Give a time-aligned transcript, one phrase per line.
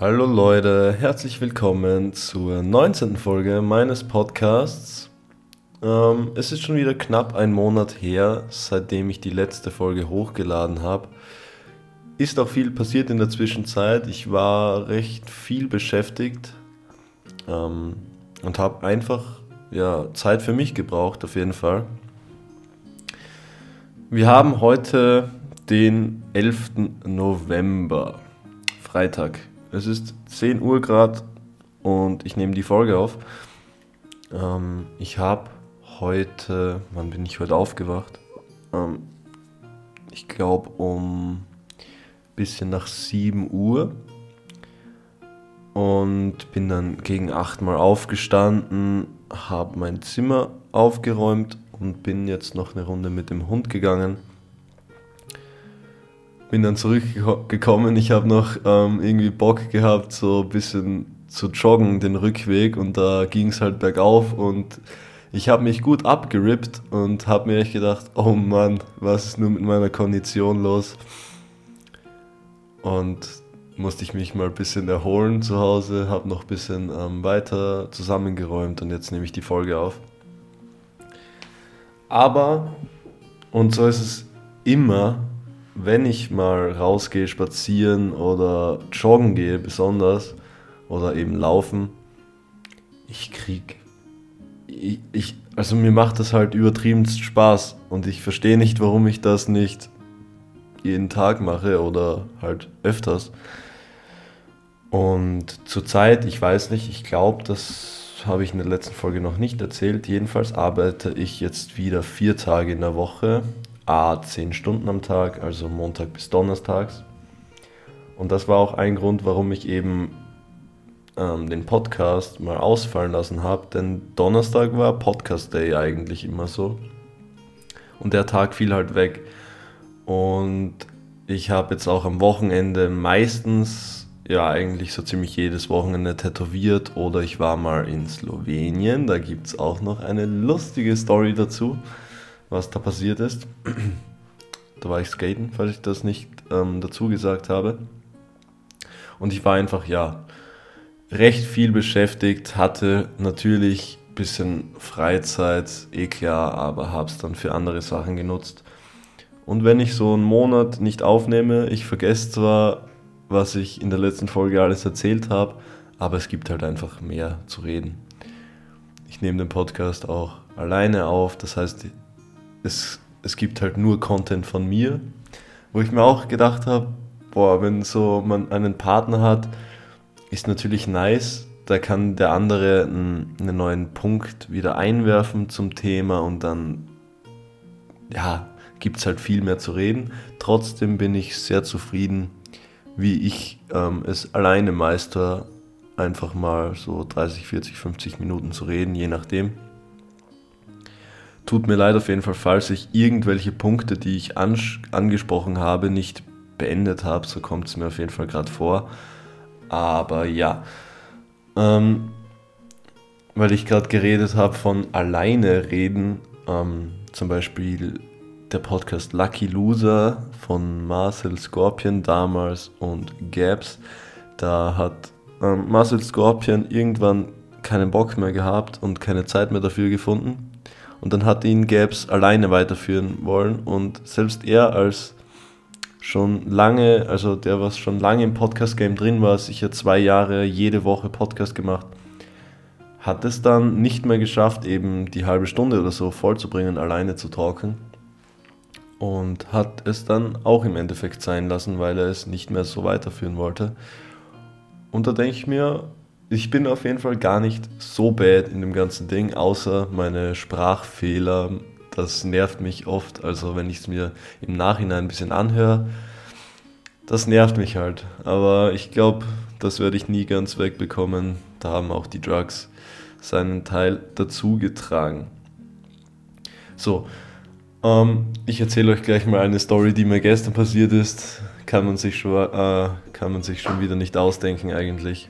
[0.00, 3.16] Hallo Leute, herzlich willkommen zur 19.
[3.16, 5.10] Folge meines Podcasts.
[5.82, 10.82] Ähm, es ist schon wieder knapp ein Monat her, seitdem ich die letzte Folge hochgeladen
[10.82, 11.08] habe.
[12.16, 14.06] Ist auch viel passiert in der Zwischenzeit.
[14.06, 16.54] Ich war recht viel beschäftigt
[17.48, 17.96] ähm,
[18.42, 21.86] und habe einfach ja, Zeit für mich gebraucht, auf jeden Fall.
[24.10, 25.30] Wir haben heute
[25.68, 26.72] den 11.
[27.04, 28.20] November,
[28.80, 29.38] Freitag.
[29.70, 31.20] Es ist 10 Uhr gerade
[31.82, 33.18] und ich nehme die Folge auf.
[34.32, 35.50] Ähm, ich habe
[36.00, 38.18] heute, wann bin ich heute aufgewacht?
[38.72, 39.08] Ähm,
[40.10, 41.44] ich glaube um
[42.34, 43.94] bisschen nach 7 Uhr
[45.78, 52.74] und bin dann gegen 8 mal aufgestanden, habe mein Zimmer aufgeräumt und bin jetzt noch
[52.74, 54.16] eine Runde mit dem Hund gegangen
[56.50, 57.96] bin dann zurückgekommen.
[57.96, 62.76] Ich habe noch ähm, irgendwie Bock gehabt, so ein bisschen zu joggen, den Rückweg.
[62.76, 64.80] Und da ging es halt bergauf und
[65.30, 69.54] ich habe mich gut abgerippt und habe mir echt gedacht, oh Mann, was ist nun
[69.54, 70.96] mit meiner Kondition los?
[72.80, 73.28] Und
[73.78, 77.90] musste ich mich mal ein bisschen erholen zu Hause, habe noch ein bisschen ähm, weiter
[77.92, 80.00] zusammengeräumt und jetzt nehme ich die Folge auf.
[82.08, 82.74] Aber,
[83.52, 84.26] und so ist es
[84.64, 85.20] immer,
[85.74, 90.34] wenn ich mal rausgehe, spazieren oder joggen gehe, besonders,
[90.88, 91.90] oder eben laufen,
[93.06, 93.76] ich krieg.
[94.66, 99.20] Ich, ich, also mir macht das halt übertriebenst Spaß und ich verstehe nicht, warum ich
[99.20, 99.88] das nicht
[100.82, 103.30] jeden Tag mache oder halt öfters.
[104.90, 109.36] Und zurzeit, ich weiß nicht, ich glaube, das habe ich in der letzten Folge noch
[109.36, 110.08] nicht erzählt.
[110.08, 113.42] Jedenfalls arbeite ich jetzt wieder vier Tage in der Woche
[113.86, 117.04] A 10 Stunden am Tag, also Montag bis Donnerstags.
[118.16, 120.10] Und das war auch ein Grund, warum ich eben
[121.16, 126.78] ähm, den Podcast mal ausfallen lassen habe, denn Donnerstag war Podcast Day eigentlich immer so.
[128.00, 129.20] Und der Tag fiel halt weg.
[130.06, 130.74] Und
[131.26, 133.97] ich habe jetzt auch am Wochenende meistens,
[134.28, 139.06] ja eigentlich so ziemlich jedes Wochenende tätowiert oder ich war mal in Slowenien.
[139.06, 141.78] Da gibt es auch noch eine lustige Story dazu
[142.50, 143.46] was da passiert ist.
[144.80, 147.78] da war ich skaten, falls ich das nicht ähm, dazu gesagt habe.
[149.18, 150.24] Und ich war einfach, ja,
[151.10, 157.52] recht viel beschäftigt, hatte natürlich ein bisschen Freizeit, eh klar, aber habe es dann für
[157.52, 158.62] andere Sachen genutzt.
[159.44, 162.87] Und wenn ich so einen Monat nicht aufnehme, ich vergesse zwar,
[163.28, 165.56] was ich in der letzten Folge alles erzählt habe,
[165.98, 167.98] aber es gibt halt einfach mehr zu reden.
[169.08, 171.86] Ich nehme den Podcast auch alleine auf, das heißt,
[172.62, 175.00] es, es gibt halt nur Content von mir,
[175.72, 176.88] wo ich mir auch gedacht habe,
[177.30, 179.48] boah, wenn so man einen Partner hat,
[180.30, 186.42] ist natürlich nice, da kann der andere einen, neuen Punkt wieder einwerfen zum Thema und
[186.42, 186.88] dann,
[188.12, 190.12] ja, gibt es halt viel mehr zu reden.
[190.38, 192.30] Trotzdem bin ich sehr zufrieden,
[192.98, 195.46] wie ich ähm, es alleine meister,
[195.96, 199.52] einfach mal so 30, 40, 50 Minuten zu reden, je nachdem.
[201.46, 206.24] Tut mir leid auf jeden Fall, falls ich irgendwelche Punkte, die ich angesprochen habe, nicht
[206.58, 207.26] beendet habe.
[207.26, 208.90] So kommt es mir auf jeden Fall gerade vor.
[209.68, 210.64] Aber ja,
[211.56, 212.10] ähm,
[213.36, 218.00] weil ich gerade geredet habe von alleine reden, ähm, zum Beispiel
[218.52, 223.78] der Podcast Lucky Loser von Marcel Scorpion damals und Gabs.
[224.36, 227.28] Da hat ähm, Marcel Scorpion irgendwann
[227.62, 230.52] keinen Bock mehr gehabt und keine Zeit mehr dafür gefunden
[231.00, 235.14] und dann hat ihn Gabs alleine weiterführen wollen und selbst er als
[236.00, 240.84] schon lange, also der was schon lange im Podcast-Game drin war, sicher zwei Jahre jede
[240.84, 241.86] Woche Podcast gemacht,
[243.00, 247.28] hat es dann nicht mehr geschafft, eben die halbe Stunde oder so vollzubringen, alleine zu
[247.28, 247.87] talken.
[248.98, 252.82] Und hat es dann auch im Endeffekt sein lassen, weil er es nicht mehr so
[252.84, 253.76] weiterführen wollte.
[254.90, 255.84] Und da denke ich mir,
[256.30, 260.34] ich bin auf jeden Fall gar nicht so bad in dem ganzen Ding, außer meine
[260.34, 261.52] Sprachfehler.
[261.90, 263.24] Das nervt mich oft.
[263.24, 265.88] Also wenn ich es mir im Nachhinein ein bisschen anhöre,
[267.06, 268.04] das nervt mich halt.
[268.24, 269.24] Aber ich glaube,
[269.58, 271.36] das werde ich nie ganz wegbekommen.
[271.60, 272.68] Da haben auch die Drugs
[273.20, 275.28] seinen Teil dazu getragen.
[276.76, 277.06] So,
[277.88, 281.42] ähm, ich erzähle euch gleich mal eine Story, die mir gestern passiert ist.
[281.66, 285.28] Kann man sich schon, äh, kann man sich schon wieder nicht ausdenken eigentlich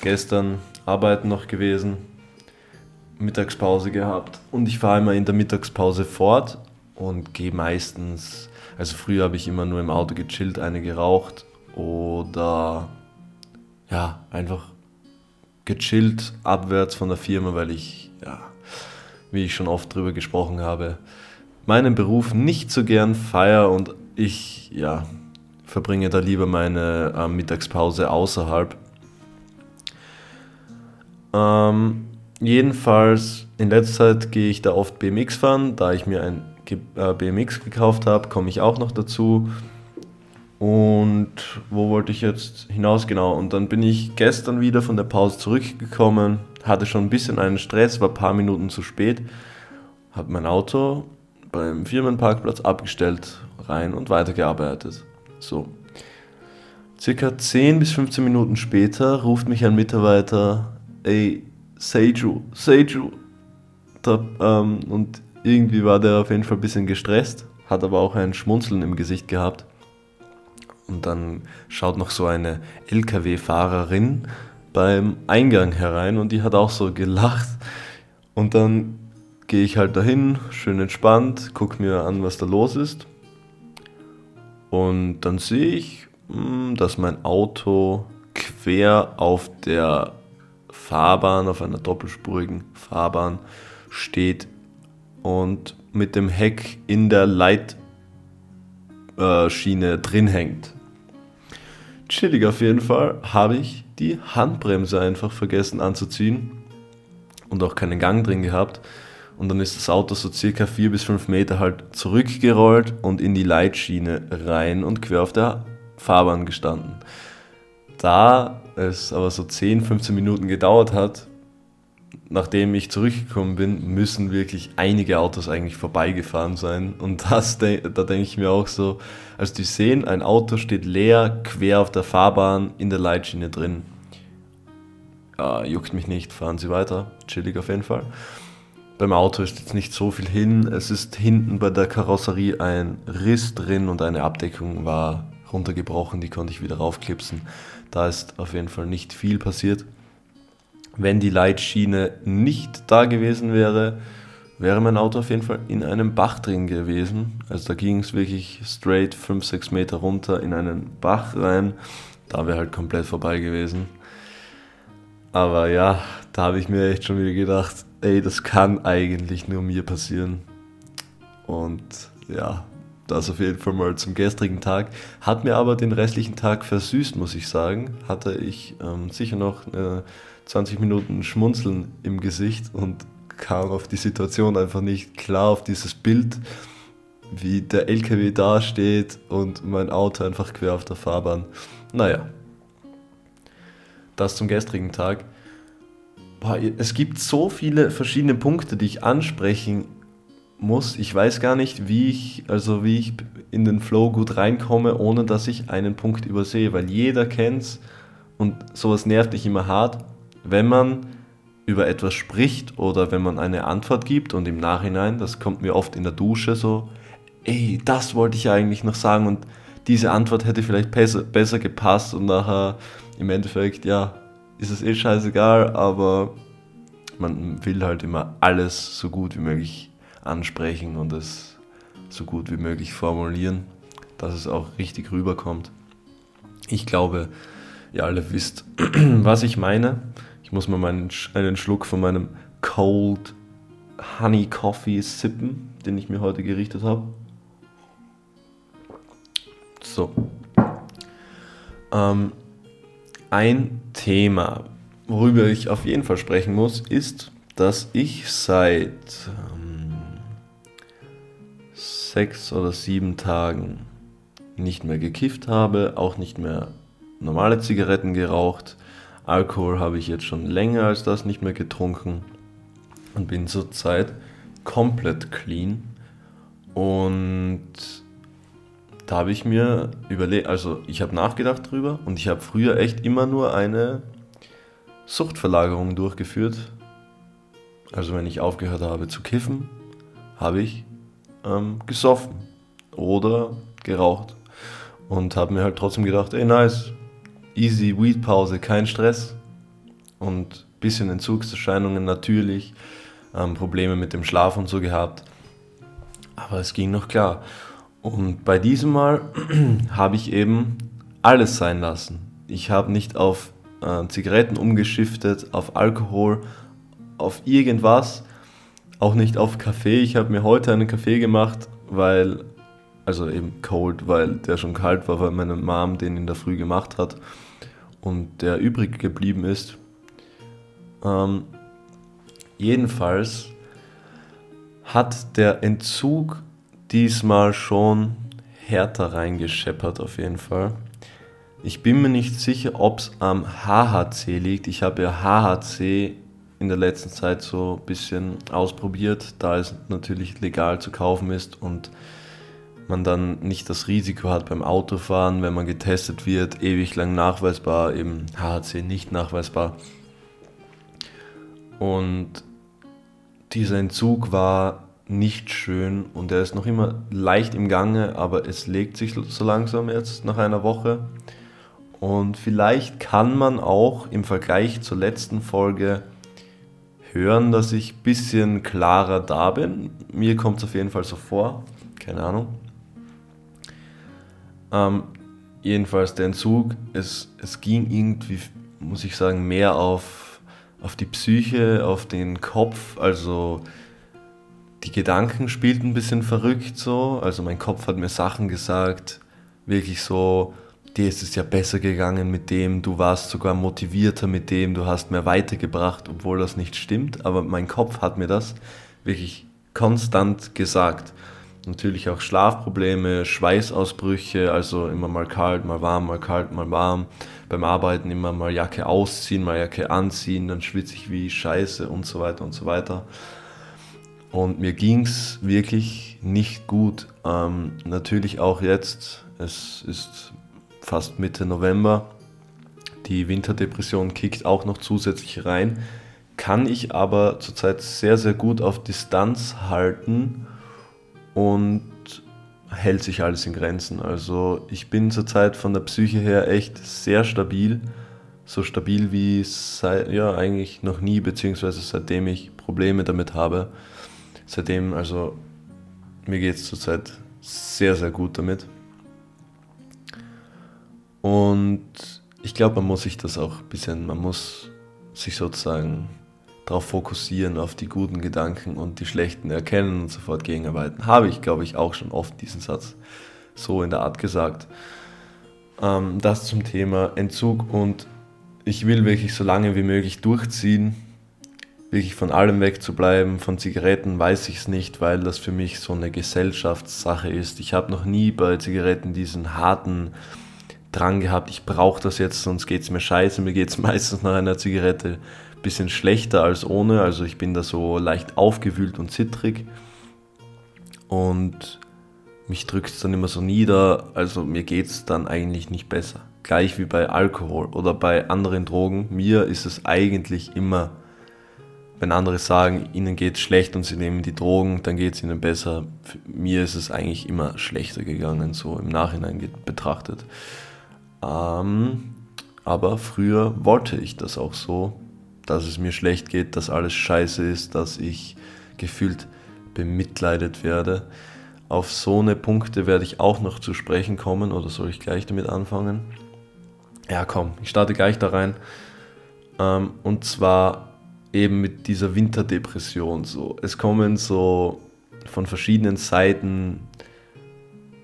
[0.00, 1.96] gestern arbeiten noch gewesen
[3.18, 6.58] Mittagspause gehabt und ich fahre immer in der Mittagspause fort
[6.94, 12.88] und gehe meistens, also früher habe ich immer nur im Auto gechillt, eine geraucht oder
[13.90, 14.66] ja, einfach
[15.64, 18.42] gechillt abwärts von der Firma, weil ich, ja,
[19.32, 20.98] wie ich schon oft drüber gesprochen habe,
[21.66, 25.04] meinen Beruf nicht so gern feier und ich, ja,
[25.64, 28.76] verbringe da lieber meine äh, Mittagspause außerhalb.
[31.34, 32.06] Ähm,
[32.40, 37.12] jedenfalls, in letzter Zeit gehe ich da oft BMX fahren, da ich mir ein äh,
[37.12, 39.50] BMX gekauft habe, komme ich auch noch dazu.
[40.58, 41.32] Und
[41.68, 43.06] wo wollte ich jetzt hinaus?
[43.06, 47.38] Genau, und dann bin ich gestern wieder von der Pause zurückgekommen, hatte schon ein bisschen
[47.38, 49.20] einen Stress, war ein paar Minuten zu spät,
[50.12, 51.04] habe mein Auto
[51.56, 55.04] beim Firmenparkplatz abgestellt, rein und weitergearbeitet.
[55.38, 55.68] So.
[56.98, 61.44] Circa 10 bis 15 Minuten später ruft mich ein Mitarbeiter, ey,
[61.78, 63.10] Seiju, Seiju.
[64.02, 68.14] Da, ähm, und irgendwie war der auf jeden Fall ein bisschen gestresst, hat aber auch
[68.14, 69.66] ein Schmunzeln im Gesicht gehabt.
[70.88, 74.28] Und dann schaut noch so eine LKW-Fahrerin
[74.72, 77.48] beim Eingang herein und die hat auch so gelacht.
[78.34, 78.98] Und dann
[79.46, 83.06] gehe ich halt dahin, schön entspannt, gucke mir an, was da los ist.
[84.70, 90.12] Und dann sehe ich, hm, dass mein Auto quer auf der
[90.70, 93.38] Fahrbahn, auf einer doppelspurigen Fahrbahn
[93.90, 94.46] steht
[95.22, 97.68] und mit dem Heck in der Leitschiene
[99.98, 100.74] drin hängt.
[102.08, 106.52] Chillig auf jeden Fall habe ich die Handbremse einfach vergessen anzuziehen
[107.48, 108.80] und auch keinen Gang drin gehabt.
[109.38, 113.34] Und dann ist das Auto so circa 4 bis 5 Meter halt zurückgerollt und in
[113.34, 115.64] die Leitschiene rein und quer auf der
[115.96, 116.96] Fahrbahn gestanden.
[117.98, 121.26] Da es aber so 10, 15 Minuten gedauert hat,
[122.28, 126.94] nachdem ich zurückgekommen bin, müssen wirklich einige Autos eigentlich vorbeigefahren sein.
[126.98, 128.98] Und das, da denke ich mir auch so,
[129.38, 133.82] als die sehen, ein Auto steht leer, quer auf der Fahrbahn, in der Leitschiene drin.
[135.38, 138.04] Ja, juckt mich nicht, fahren Sie weiter, chillig auf jeden Fall.
[138.98, 140.68] Beim Auto ist jetzt nicht so viel hin.
[140.68, 146.30] Es ist hinten bei der Karosserie ein Riss drin und eine Abdeckung war runtergebrochen, die
[146.30, 147.42] konnte ich wieder raufklipsen.
[147.90, 149.84] Da ist auf jeden Fall nicht viel passiert.
[150.96, 153.98] Wenn die Leitschiene nicht da gewesen wäre,
[154.58, 157.40] wäre mein Auto auf jeden Fall in einem Bach drin gewesen.
[157.50, 161.74] Also da ging es wirklich straight 5, 6 Meter runter in einen Bach rein.
[162.30, 163.90] Da wäre halt komplett vorbei gewesen.
[165.32, 166.00] Aber ja,
[166.32, 170.40] da habe ich mir echt schon wieder gedacht, ey, das kann eigentlich nur mir passieren.
[171.46, 171.82] Und
[172.28, 172.64] ja,
[173.08, 174.90] das auf jeden Fall mal zum gestrigen Tag.
[175.20, 177.96] Hat mir aber den restlichen Tag versüßt, muss ich sagen.
[178.06, 180.02] Hatte ich ähm, sicher noch äh,
[180.44, 183.04] 20 Minuten Schmunzeln im Gesicht und
[183.36, 186.38] kam auf die Situation einfach nicht klar, auf dieses Bild,
[187.32, 191.44] wie der LKW dasteht und mein Auto einfach quer auf der Fahrbahn.
[191.92, 192.28] Naja,
[194.14, 195.24] das zum gestrigen Tag.
[196.78, 199.86] Es gibt so viele verschiedene Punkte, die ich ansprechen
[200.58, 200.96] muss.
[200.96, 203.14] Ich weiß gar nicht, wie ich, also wie ich
[203.50, 207.80] in den Flow gut reinkomme, ohne dass ich einen Punkt übersehe, weil jeder kennt's
[208.38, 210.04] und sowas nervt dich immer hart,
[210.44, 211.06] wenn man
[211.66, 215.74] über etwas spricht oder wenn man eine Antwort gibt und im Nachhinein, das kommt mir
[215.74, 216.88] oft in der Dusche so,
[217.44, 219.46] ey, das wollte ich eigentlich noch sagen und
[219.88, 222.76] diese Antwort hätte vielleicht besser, besser gepasst und nachher
[223.18, 224.14] im Endeffekt, ja,
[224.58, 226.34] ist es eh scheißegal, aber
[227.18, 229.90] man will halt immer alles so gut wie möglich
[230.22, 231.56] ansprechen und es
[232.08, 233.64] so gut wie möglich formulieren,
[234.18, 235.70] dass es auch richtig rüberkommt.
[236.68, 237.28] Ich glaube,
[237.92, 240.02] ihr alle wisst, was ich meine.
[240.42, 242.28] Ich muss mal meinen, einen Schluck von meinem
[242.60, 243.34] Cold
[244.20, 247.02] Honey Coffee sippen, den ich mir heute gerichtet habe.
[249.82, 250.12] So.
[251.92, 252.32] Ähm,
[253.30, 254.64] ein Thema,
[255.06, 258.90] worüber ich auf jeden Fall sprechen muss, ist, dass ich seit
[259.54, 259.94] ähm,
[261.74, 263.86] sechs oder sieben Tagen
[264.56, 266.68] nicht mehr gekifft habe, auch nicht mehr
[267.20, 268.76] normale Zigaretten geraucht.
[269.24, 272.22] Alkohol habe ich jetzt schon länger als das nicht mehr getrunken
[273.14, 274.14] und bin zurzeit
[274.64, 275.82] komplett clean.
[276.74, 277.62] Und
[279.06, 283.00] da habe ich mir überlegt, also ich habe nachgedacht drüber und ich habe früher echt
[283.04, 284.02] immer nur eine
[285.06, 286.56] Suchtverlagerung durchgeführt.
[287.92, 289.68] Also wenn ich aufgehört habe zu kiffen,
[290.36, 290.84] habe ich
[291.44, 292.34] ähm, gesoffen
[292.96, 294.34] oder geraucht
[295.08, 296.90] und habe mir halt trotzdem gedacht, ey nice,
[297.54, 299.36] easy Weed Pause, kein Stress
[300.18, 302.74] und bisschen Entzugserscheinungen natürlich,
[303.34, 305.22] ähm, Probleme mit dem Schlaf und so gehabt.
[306.34, 307.42] Aber es ging noch klar.
[308.06, 309.20] Und bei diesem Mal
[309.90, 310.78] habe ich eben
[311.22, 312.20] alles sein lassen.
[312.46, 316.42] Ich habe nicht auf äh, Zigaretten umgeschiftet, auf Alkohol,
[317.18, 318.22] auf irgendwas,
[319.00, 320.02] auch nicht auf Kaffee.
[320.02, 322.44] Ich habe mir heute einen Kaffee gemacht, weil,
[323.04, 326.56] also eben cold, weil der schon kalt war, weil meine Mom den in der Früh
[326.56, 327.16] gemacht hat
[328.00, 329.78] und der übrig geblieben ist.
[331.04, 331.42] Ähm,
[332.56, 333.46] jedenfalls
[334.84, 336.44] hat der Entzug
[336.90, 338.16] diesmal schon
[338.66, 340.72] härter reingescheppert auf jeden Fall.
[341.62, 344.66] Ich bin mir nicht sicher, ob es am HHC liegt.
[344.66, 346.14] Ich habe ja HHC
[346.58, 351.60] in der letzten Zeit so ein bisschen ausprobiert, da es natürlich legal zu kaufen ist
[351.60, 351.90] und
[352.88, 357.94] man dann nicht das Risiko hat beim Autofahren, wenn man getestet wird, ewig lang nachweisbar,
[357.94, 359.76] eben HHC nicht nachweisbar.
[361.78, 362.44] Und
[363.52, 368.66] dieser Entzug war nicht schön und er ist noch immer leicht im Gange, aber es
[368.66, 371.06] legt sich so langsam jetzt nach einer Woche.
[372.00, 376.02] Und vielleicht kann man auch im Vergleich zur letzten Folge
[377.12, 379.90] hören, dass ich ein bisschen klarer da bin.
[380.12, 381.64] Mir kommt es auf jeden Fall so vor.
[381.98, 382.48] Keine Ahnung.
[384.72, 385.04] Ähm,
[385.62, 388.40] jedenfalls der Entzug, es, es ging irgendwie,
[388.80, 390.40] muss ich sagen, mehr auf,
[390.82, 392.98] auf die Psyche, auf den Kopf.
[392.98, 393.62] Also
[394.84, 397.20] die Gedanken spielten ein bisschen verrückt so.
[397.22, 399.20] Also mein Kopf hat mir Sachen gesagt,
[399.66, 400.54] wirklich so,
[400.96, 404.86] dir ist es ja besser gegangen mit dem, du warst sogar motivierter mit dem, du
[404.86, 407.26] hast mehr weitergebracht, obwohl das nicht stimmt.
[407.26, 408.54] Aber mein Kopf hat mir das
[409.04, 411.12] wirklich konstant gesagt.
[411.66, 417.06] Natürlich auch Schlafprobleme, Schweißausbrüche, also immer mal kalt, mal warm, mal kalt, mal warm.
[417.48, 422.06] Beim Arbeiten immer mal Jacke ausziehen, mal Jacke anziehen, dann schwitze ich wie Scheiße und
[422.06, 423.04] so weiter und so weiter.
[424.36, 427.06] Und mir ging es wirklich nicht gut.
[427.24, 430.34] Ähm, natürlich auch jetzt, es ist
[430.82, 432.10] fast Mitte November,
[433.06, 435.78] die Winterdepression kickt auch noch zusätzlich rein.
[436.36, 440.46] Kann ich aber zurzeit sehr, sehr gut auf Distanz halten
[441.32, 441.90] und
[442.68, 444.02] hält sich alles in Grenzen.
[444.02, 447.80] Also ich bin zurzeit von der Psyche her echt sehr stabil.
[448.44, 453.70] So stabil wie seit, ja, eigentlich noch nie, beziehungsweise seitdem ich Probleme damit habe
[454.46, 455.36] seitdem, also
[456.26, 458.66] mir geht es zurzeit sehr, sehr gut damit.
[461.20, 461.82] Und
[462.42, 464.70] ich glaube, man muss sich das auch ein bisschen, man muss
[465.14, 466.08] sich sozusagen
[466.64, 471.06] darauf fokussieren, auf die guten Gedanken und die schlechten erkennen und sofort gegenarbeiten.
[471.06, 472.96] Habe ich, glaube ich, auch schon oft diesen Satz
[473.54, 474.66] so in der Art gesagt.
[475.80, 478.06] Ähm, das zum Thema Entzug und
[478.64, 480.96] ich will wirklich so lange wie möglich durchziehen,
[481.96, 483.38] wirklich von allem wegzubleiben.
[483.38, 487.58] Von Zigaretten weiß ich es nicht, weil das für mich so eine Gesellschaftssache ist.
[487.58, 490.12] Ich habe noch nie bei Zigaretten diesen harten
[490.92, 493.40] Drang gehabt, ich brauche das jetzt, sonst geht es mir scheiße.
[493.40, 495.18] Mir geht es meistens nach einer Zigarette
[495.56, 497.00] ein bisschen schlechter als ohne.
[497.00, 499.66] Also ich bin da so leicht aufgewühlt und zittrig.
[501.08, 501.80] Und
[502.46, 504.10] mich drückt es dann immer so nieder.
[504.12, 506.20] Also mir geht es dann eigentlich nicht besser.
[506.42, 509.08] Gleich wie bei Alkohol oder bei anderen Drogen.
[509.10, 510.90] Mir ist es eigentlich immer
[511.98, 515.22] wenn andere sagen, ihnen geht es schlecht und sie nehmen die Drogen, dann geht es
[515.22, 515.84] ihnen besser.
[516.02, 520.24] Für mir ist es eigentlich immer schlechter gegangen, so im Nachhinein betrachtet.
[521.22, 522.14] Ähm,
[522.64, 525.00] aber früher wollte ich das auch so,
[525.46, 528.36] dass es mir schlecht geht, dass alles scheiße ist, dass ich
[528.76, 529.26] gefühlt
[529.72, 531.06] bemitleidet werde.
[531.68, 535.26] Auf so eine Punkte werde ich auch noch zu sprechen kommen oder soll ich gleich
[535.26, 536.00] damit anfangen?
[537.08, 538.56] Ja, komm, ich starte gleich da rein.
[539.58, 540.95] Ähm, und zwar
[541.36, 543.56] eben mit dieser Winterdepression so.
[543.62, 544.80] Es kommen so
[545.26, 546.80] von verschiedenen Seiten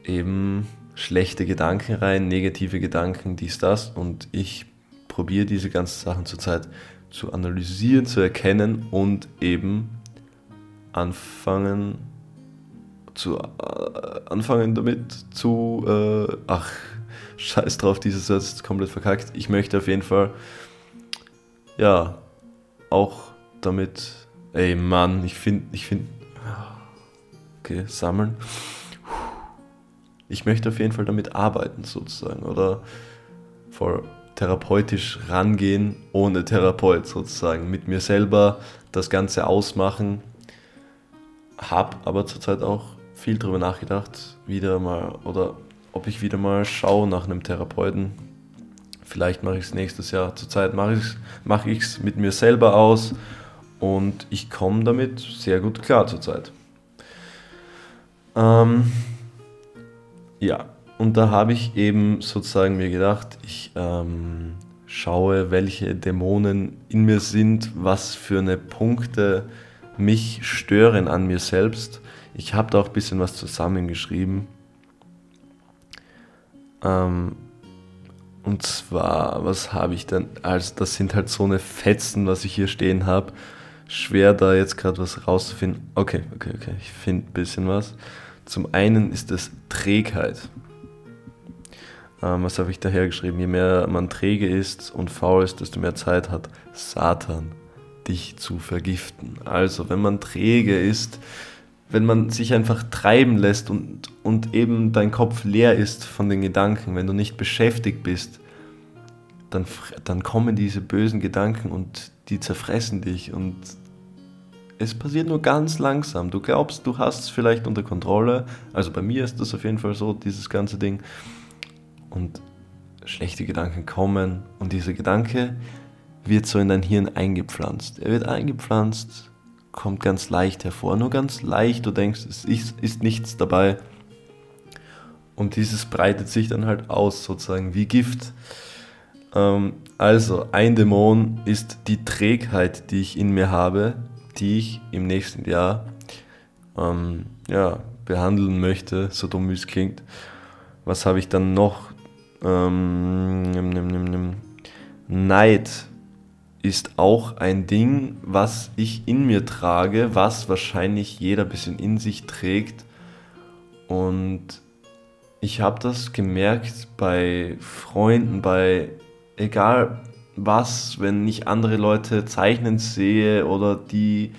[0.05, 3.91] eben schlechte Gedanken rein, negative Gedanken, dies, das.
[3.91, 4.67] Und ich
[5.09, 6.69] probiere diese ganzen Sachen zurzeit
[7.11, 9.91] zu analysieren, zu erkennen und eben
[10.93, 11.99] anfangen
[13.15, 16.71] zu äh, anfangen damit zu äh, ach
[17.37, 20.31] scheiß drauf dieses Satz ist komplett verkackt ich möchte auf jeden Fall
[21.77, 22.22] ja
[22.93, 24.13] auch damit,
[24.53, 26.07] ey Mann, ich finde, ich finde,
[27.61, 28.37] okay, sammeln.
[30.29, 32.83] Ich möchte auf jeden Fall damit arbeiten sozusagen oder
[33.71, 34.03] voll
[34.35, 40.23] therapeutisch rangehen ohne Therapeut sozusagen, mit mir selber das Ganze ausmachen.
[41.59, 42.85] Hab aber zurzeit auch
[43.15, 45.57] viel darüber nachgedacht, wieder mal oder
[45.93, 48.13] ob ich wieder mal schaue nach einem Therapeuten,
[49.13, 50.35] Vielleicht mache ich es nächstes Jahr.
[50.37, 51.67] Zurzeit mache ich es mach
[52.03, 53.15] mit mir selber aus
[53.79, 56.51] und ich komme damit sehr gut klar zurzeit.
[58.35, 58.91] Ähm,
[60.41, 60.65] ja,
[60.97, 64.55] und da habe ich eben sozusagen mir gedacht, ich ähm,
[64.87, 69.45] schaue, welche Dämonen in mir sind, was für eine Punkte
[69.99, 72.01] mich stören an mir selbst.
[72.33, 74.49] Ich habe da auch ein bisschen was zusammengeschrieben.
[76.83, 77.37] Ähm,
[78.45, 80.29] und zwar, was habe ich denn?
[80.43, 83.33] Also, das sind halt so eine Fetzen, was ich hier stehen habe.
[83.87, 85.91] Schwer da jetzt gerade was rauszufinden.
[85.95, 87.95] Okay, okay, okay, ich finde ein bisschen was.
[88.45, 90.49] Zum einen ist es Trägheit.
[92.23, 93.39] Ähm, was habe ich daher geschrieben?
[93.39, 97.53] Je mehr man träge ist und faul ist, desto mehr Zeit hat Satan,
[98.09, 99.39] dich zu vergiften.
[99.45, 101.21] Also, wenn man träge ist,
[101.93, 106.41] wenn man sich einfach treiben lässt und, und eben dein Kopf leer ist von den
[106.41, 108.41] Gedanken, wenn du nicht beschäftigt bist,
[109.51, 109.67] dann,
[110.05, 113.57] dann kommen diese bösen Gedanken und die zerfressen dich und
[114.79, 116.31] es passiert nur ganz langsam.
[116.31, 118.47] Du glaubst, du hast es vielleicht unter Kontrolle.
[118.73, 121.01] Also bei mir ist das auf jeden Fall so, dieses ganze Ding.
[122.11, 122.41] Und
[123.05, 125.57] schlechte Gedanken kommen und dieser Gedanke
[126.25, 128.01] wird so in dein Hirn eingepflanzt.
[128.01, 129.32] Er wird eingepflanzt
[129.73, 131.85] kommt ganz leicht hervor, nur ganz leicht.
[131.87, 133.79] Du denkst, es ist, ist nichts dabei.
[135.35, 138.33] Und dieses breitet sich dann halt aus, sozusagen wie Gift.
[139.35, 143.95] Ähm, also, ein Dämon ist die Trägheit, die ich in mir habe,
[144.39, 145.87] die ich im nächsten Jahr
[146.77, 150.03] ähm, ja, behandeln möchte, so dumm wie es klingt.
[150.85, 151.93] Was habe ich dann noch?
[152.45, 154.35] Ähm, nimm, nimm, nimm,
[155.09, 155.71] Neid
[156.63, 161.99] ist auch ein Ding, was ich in mir trage, was wahrscheinlich jeder ein bisschen in
[161.99, 162.85] sich trägt.
[163.89, 164.63] Und
[165.41, 168.91] ich habe das gemerkt bei Freunden, bei
[169.37, 170.01] egal
[170.37, 174.33] was, wenn ich andere Leute zeichnen sehe oder die,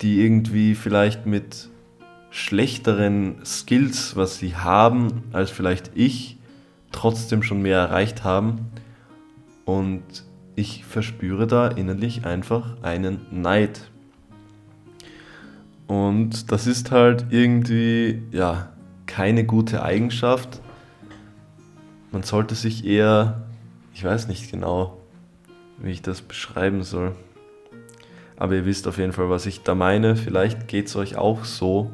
[0.00, 1.68] die irgendwie vielleicht mit
[2.30, 6.38] schlechteren Skills, was sie haben, als vielleicht ich,
[6.92, 8.70] trotzdem schon mehr erreicht haben.
[9.64, 13.90] Und ich verspüre da innerlich einfach einen Neid.
[15.86, 18.70] Und das ist halt irgendwie, ja,
[19.06, 20.60] keine gute Eigenschaft.
[22.10, 23.42] Man sollte sich eher,
[23.94, 24.98] ich weiß nicht genau,
[25.78, 27.12] wie ich das beschreiben soll.
[28.36, 30.16] Aber ihr wisst auf jeden Fall, was ich da meine.
[30.16, 31.90] Vielleicht geht es euch auch so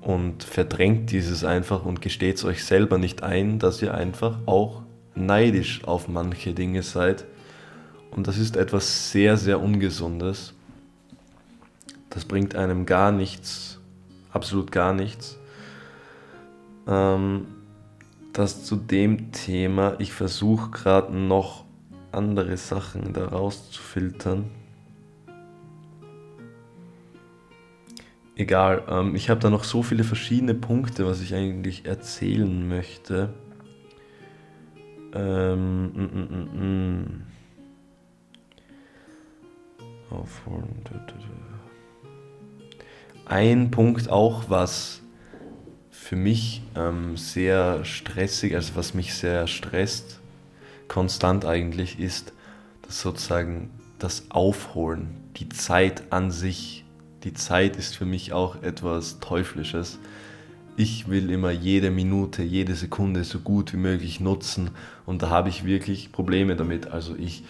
[0.00, 4.82] und verdrängt dieses einfach und gesteht es euch selber nicht ein, dass ihr einfach auch
[5.14, 7.24] neidisch auf manche Dinge seid
[8.10, 10.54] und das ist etwas sehr, sehr Ungesundes.
[12.10, 13.80] Das bringt einem gar nichts,
[14.32, 15.38] absolut gar nichts.
[16.86, 17.46] Ähm,
[18.32, 21.64] das zu dem Thema, ich versuche gerade noch
[22.12, 24.50] andere Sachen daraus zu filtern.
[28.36, 33.34] Egal, ähm, ich habe da noch so viele verschiedene Punkte, was ich eigentlich erzählen möchte.
[35.12, 37.22] Ähm, mm, mm, mm, mm.
[40.10, 40.82] Aufholen.
[43.26, 45.02] Ein Punkt auch, was
[45.90, 50.20] für mich ähm, sehr stressig, also was mich sehr stresst,
[50.88, 52.32] konstant eigentlich, ist
[52.82, 56.84] das sozusagen das Aufholen, die Zeit an sich.
[57.24, 59.98] Die Zeit ist für mich auch etwas Teuflisches.
[60.76, 64.70] Ich will immer jede Minute, jede Sekunde so gut wie möglich nutzen
[65.04, 66.86] und da habe ich wirklich Probleme damit.
[66.86, 67.42] Also ich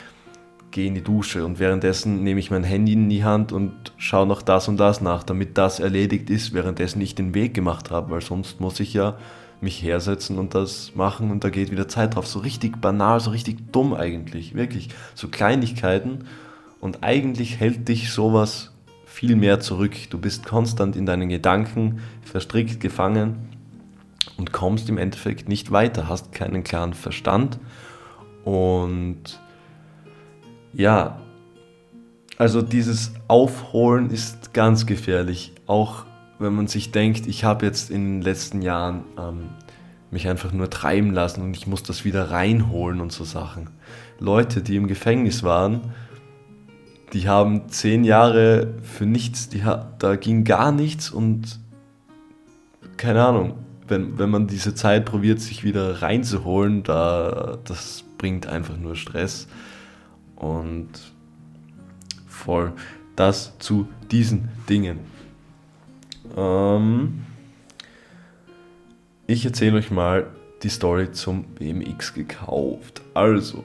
[0.79, 4.29] gehe in die Dusche und währenddessen nehme ich mein Handy in die Hand und schaue
[4.29, 8.13] noch das und das nach, damit das erledigt ist, währenddessen ich den Weg gemacht habe,
[8.13, 9.19] weil sonst muss ich ja
[9.61, 12.29] mich hersetzen und das machen und da geht wieder Zeit drauf.
[12.29, 14.91] So richtig banal, so richtig dumm eigentlich, wirklich.
[15.17, 16.27] So Kleinigkeiten
[16.79, 18.73] und eigentlich hält dich sowas
[19.05, 19.97] viel mehr zurück.
[20.11, 23.35] Du bist konstant in deinen Gedanken verstrickt, gefangen
[24.37, 27.59] und kommst im Endeffekt nicht weiter, hast keinen klaren Verstand
[28.45, 29.41] und
[30.73, 31.21] ja,
[32.37, 35.53] also dieses Aufholen ist ganz gefährlich.
[35.67, 36.07] Auch
[36.39, 39.51] wenn man sich denkt, ich habe jetzt in den letzten Jahren ähm,
[40.11, 43.71] mich einfach nur treiben lassen und ich muss das wieder reinholen und so Sachen.
[44.21, 45.93] Leute, die im Gefängnis waren,
[47.13, 49.63] die haben zehn Jahre für nichts, die,
[49.99, 51.59] da ging gar nichts und
[52.97, 53.55] keine Ahnung,
[53.87, 59.49] wenn, wenn man diese Zeit probiert, sich wieder reinzuholen, da, das bringt einfach nur Stress.
[60.39, 60.89] Und
[62.29, 62.73] voll
[63.17, 65.01] das zu diesen Dingen.
[66.37, 67.25] Ähm,
[69.27, 70.29] ich erzähle euch mal
[70.63, 73.03] die Story zum BMX gekauft.
[73.15, 73.65] Also,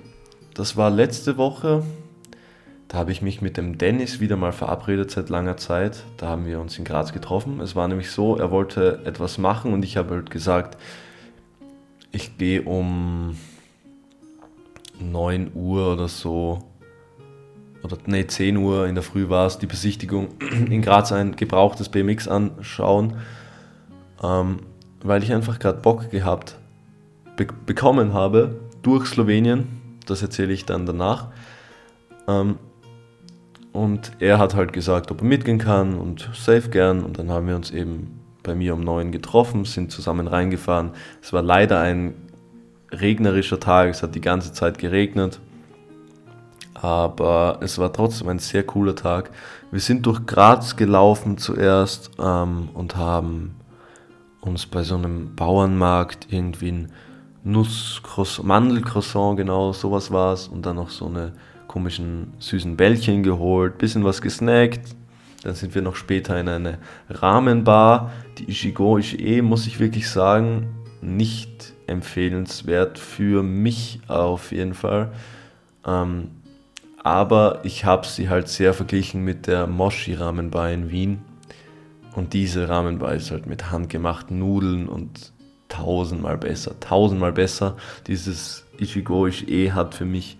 [0.55, 1.83] das war letzte Woche.
[2.88, 6.03] da habe ich mich mit dem Dennis wieder mal verabredet seit langer Zeit.
[6.17, 7.59] Da haben wir uns in Graz getroffen.
[7.59, 10.77] Es war nämlich so, er wollte etwas machen und ich habe halt gesagt,
[12.12, 13.36] ich gehe um
[15.11, 16.59] 9 Uhr oder so,
[17.83, 20.29] oder nee, 10 Uhr in der Früh war es, die Besichtigung
[20.69, 23.17] in Graz ein gebrauchtes BMX anschauen,
[24.23, 24.59] ähm,
[25.03, 26.57] weil ich einfach gerade Bock gehabt
[27.35, 29.67] be bekommen habe durch Slowenien.
[30.05, 31.29] Das erzähle ich dann danach.
[32.27, 32.57] Ähm,
[33.71, 37.03] und er hat halt gesagt, ob er mitgehen kann und safe gern.
[37.03, 40.91] Und dann haben wir uns eben bei mir um neun getroffen, sind zusammen reingefahren.
[41.21, 42.13] Es war leider ein
[42.93, 45.39] regnerischer Tag, es hat die ganze Zeit geregnet.
[46.73, 49.32] Aber es war trotzdem ein sehr cooler Tag.
[49.71, 53.56] Wir sind durch Graz gelaufen zuerst ähm, und haben
[54.41, 56.91] uns bei so einem Bauernmarkt irgendwie ein
[57.45, 58.01] Nuss,
[58.41, 60.47] Mandelcroissant, genau, sowas war es.
[60.47, 61.34] Und dann noch so eine
[61.67, 64.95] komischen süßen Bällchen geholt, bisschen was gesnackt.
[65.43, 66.77] Dann sind wir noch später in eine
[67.10, 68.12] Rahmenbar.
[68.38, 70.67] Die Ishigo Ishie, muss ich wirklich sagen,
[71.01, 75.12] nicht empfehlenswert für mich auf jeden Fall.
[75.86, 76.32] Ähm,
[77.04, 81.22] aber ich habe sie halt sehr verglichen mit der Moshi Rahmenbar in Wien.
[82.15, 85.34] Und diese Rahmenbar ist halt mit handgemachten Nudeln und
[85.67, 86.80] tausendmal besser.
[86.80, 87.76] Tausendmal besser.
[88.08, 90.38] Dieses Ichigo Ishie hat für mich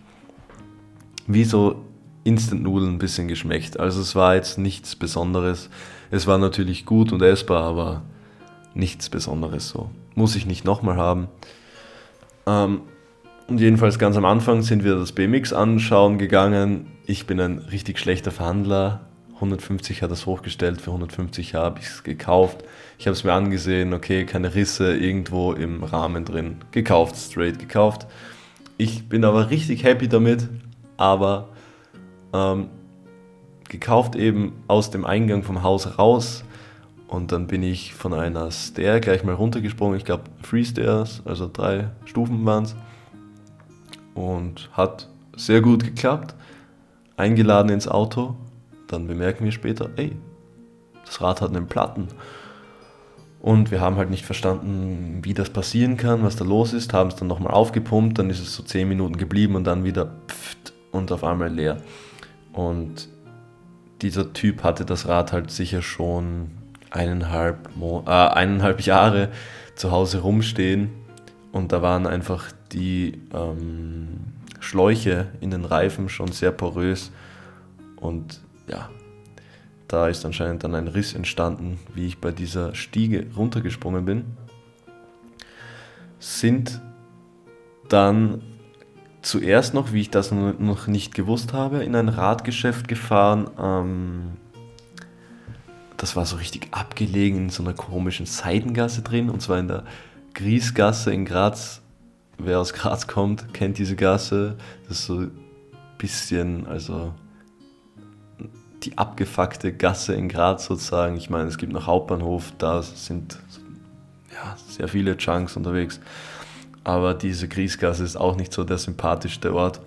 [1.28, 1.84] wie so
[2.24, 3.80] Instant-Nudeln ein bisschen geschmeckt.
[3.80, 5.70] Also es war jetzt nichts Besonderes.
[6.12, 8.04] Es war natürlich gut und essbar, aber
[8.74, 9.90] nichts Besonderes so.
[10.15, 11.28] Muss ich nicht nochmal haben.
[12.45, 12.82] Ähm,
[13.47, 16.88] und jedenfalls ganz am Anfang sind wir das BMX anschauen gegangen.
[17.06, 19.02] Ich bin ein richtig schlechter Verhandler.
[19.36, 22.63] 150 hat das hochgestellt, für 150 habe ich es gekauft.
[22.97, 26.58] Ich habe es mir angesehen, okay, keine Risse irgendwo im Rahmen drin.
[26.71, 28.08] Gekauft, straight gekauft.
[28.78, 30.47] Ich bin aber richtig happy damit,
[30.95, 31.49] aber
[32.34, 32.69] ähm,
[33.67, 36.43] gekauft eben aus dem Eingang vom Haus raus.
[37.13, 39.95] Und dann bin ich von einer Stair gleich mal runtergesprungen.
[39.97, 42.76] Ich glaube, Free Stairs, also drei Stufen waren es.
[44.15, 46.34] Und hat sehr gut geklappt.
[47.15, 48.34] Eingeladen ins Auto.
[48.88, 50.15] Dann bemerken wir später, ey,
[51.06, 52.08] das Rad hat einen Platten.
[53.39, 57.10] Und wir haben halt nicht verstanden, wie das passieren kann, was da los ist, haben
[57.10, 60.73] es dann nochmal aufgepumpt, dann ist es so 10 Minuten geblieben und dann wieder pfft,
[60.91, 61.78] und auf einmal leer.
[62.54, 63.08] Und
[64.02, 66.62] dieser Typ hatte das Rad halt sicher schon
[66.94, 69.30] eineinhalb, Mo äh, eineinhalb Jahre
[69.76, 70.90] zu Hause rumstehen
[71.52, 74.20] und da waren einfach die ähm,
[74.60, 77.12] Schläuche in den Reifen schon sehr porös
[77.98, 78.90] und ja,
[79.88, 84.26] da ist anscheinend dann ein Riss entstanden, wie ich bei dieser Stiege runtergesprungen bin.
[86.20, 86.82] Sind
[87.90, 88.42] dann
[89.22, 93.50] zuerst noch, wie ich das noch nicht gewusst habe, in ein Radgeschäft gefahren.
[93.60, 94.38] Ähm,
[96.04, 99.86] das war so richtig abgelegen in so einer komischen Seitengasse drin, und zwar in der
[100.34, 101.82] Griesgasse in Graz.
[102.38, 104.58] Wer aus Graz kommt, kennt diese Gasse.
[104.88, 105.32] Das ist so ein
[105.98, 107.13] bisschen, also
[108.84, 111.16] die abgefuckte Gasse in Graz sozusagen.
[111.16, 113.39] Ich meine, es gibt noch Hauptbahnhof, da sind
[114.34, 116.02] ja, sehr viele Chunks unterwegs
[116.84, 119.80] aber diese Griesgasse ist auch nicht so der sympathischste Ort.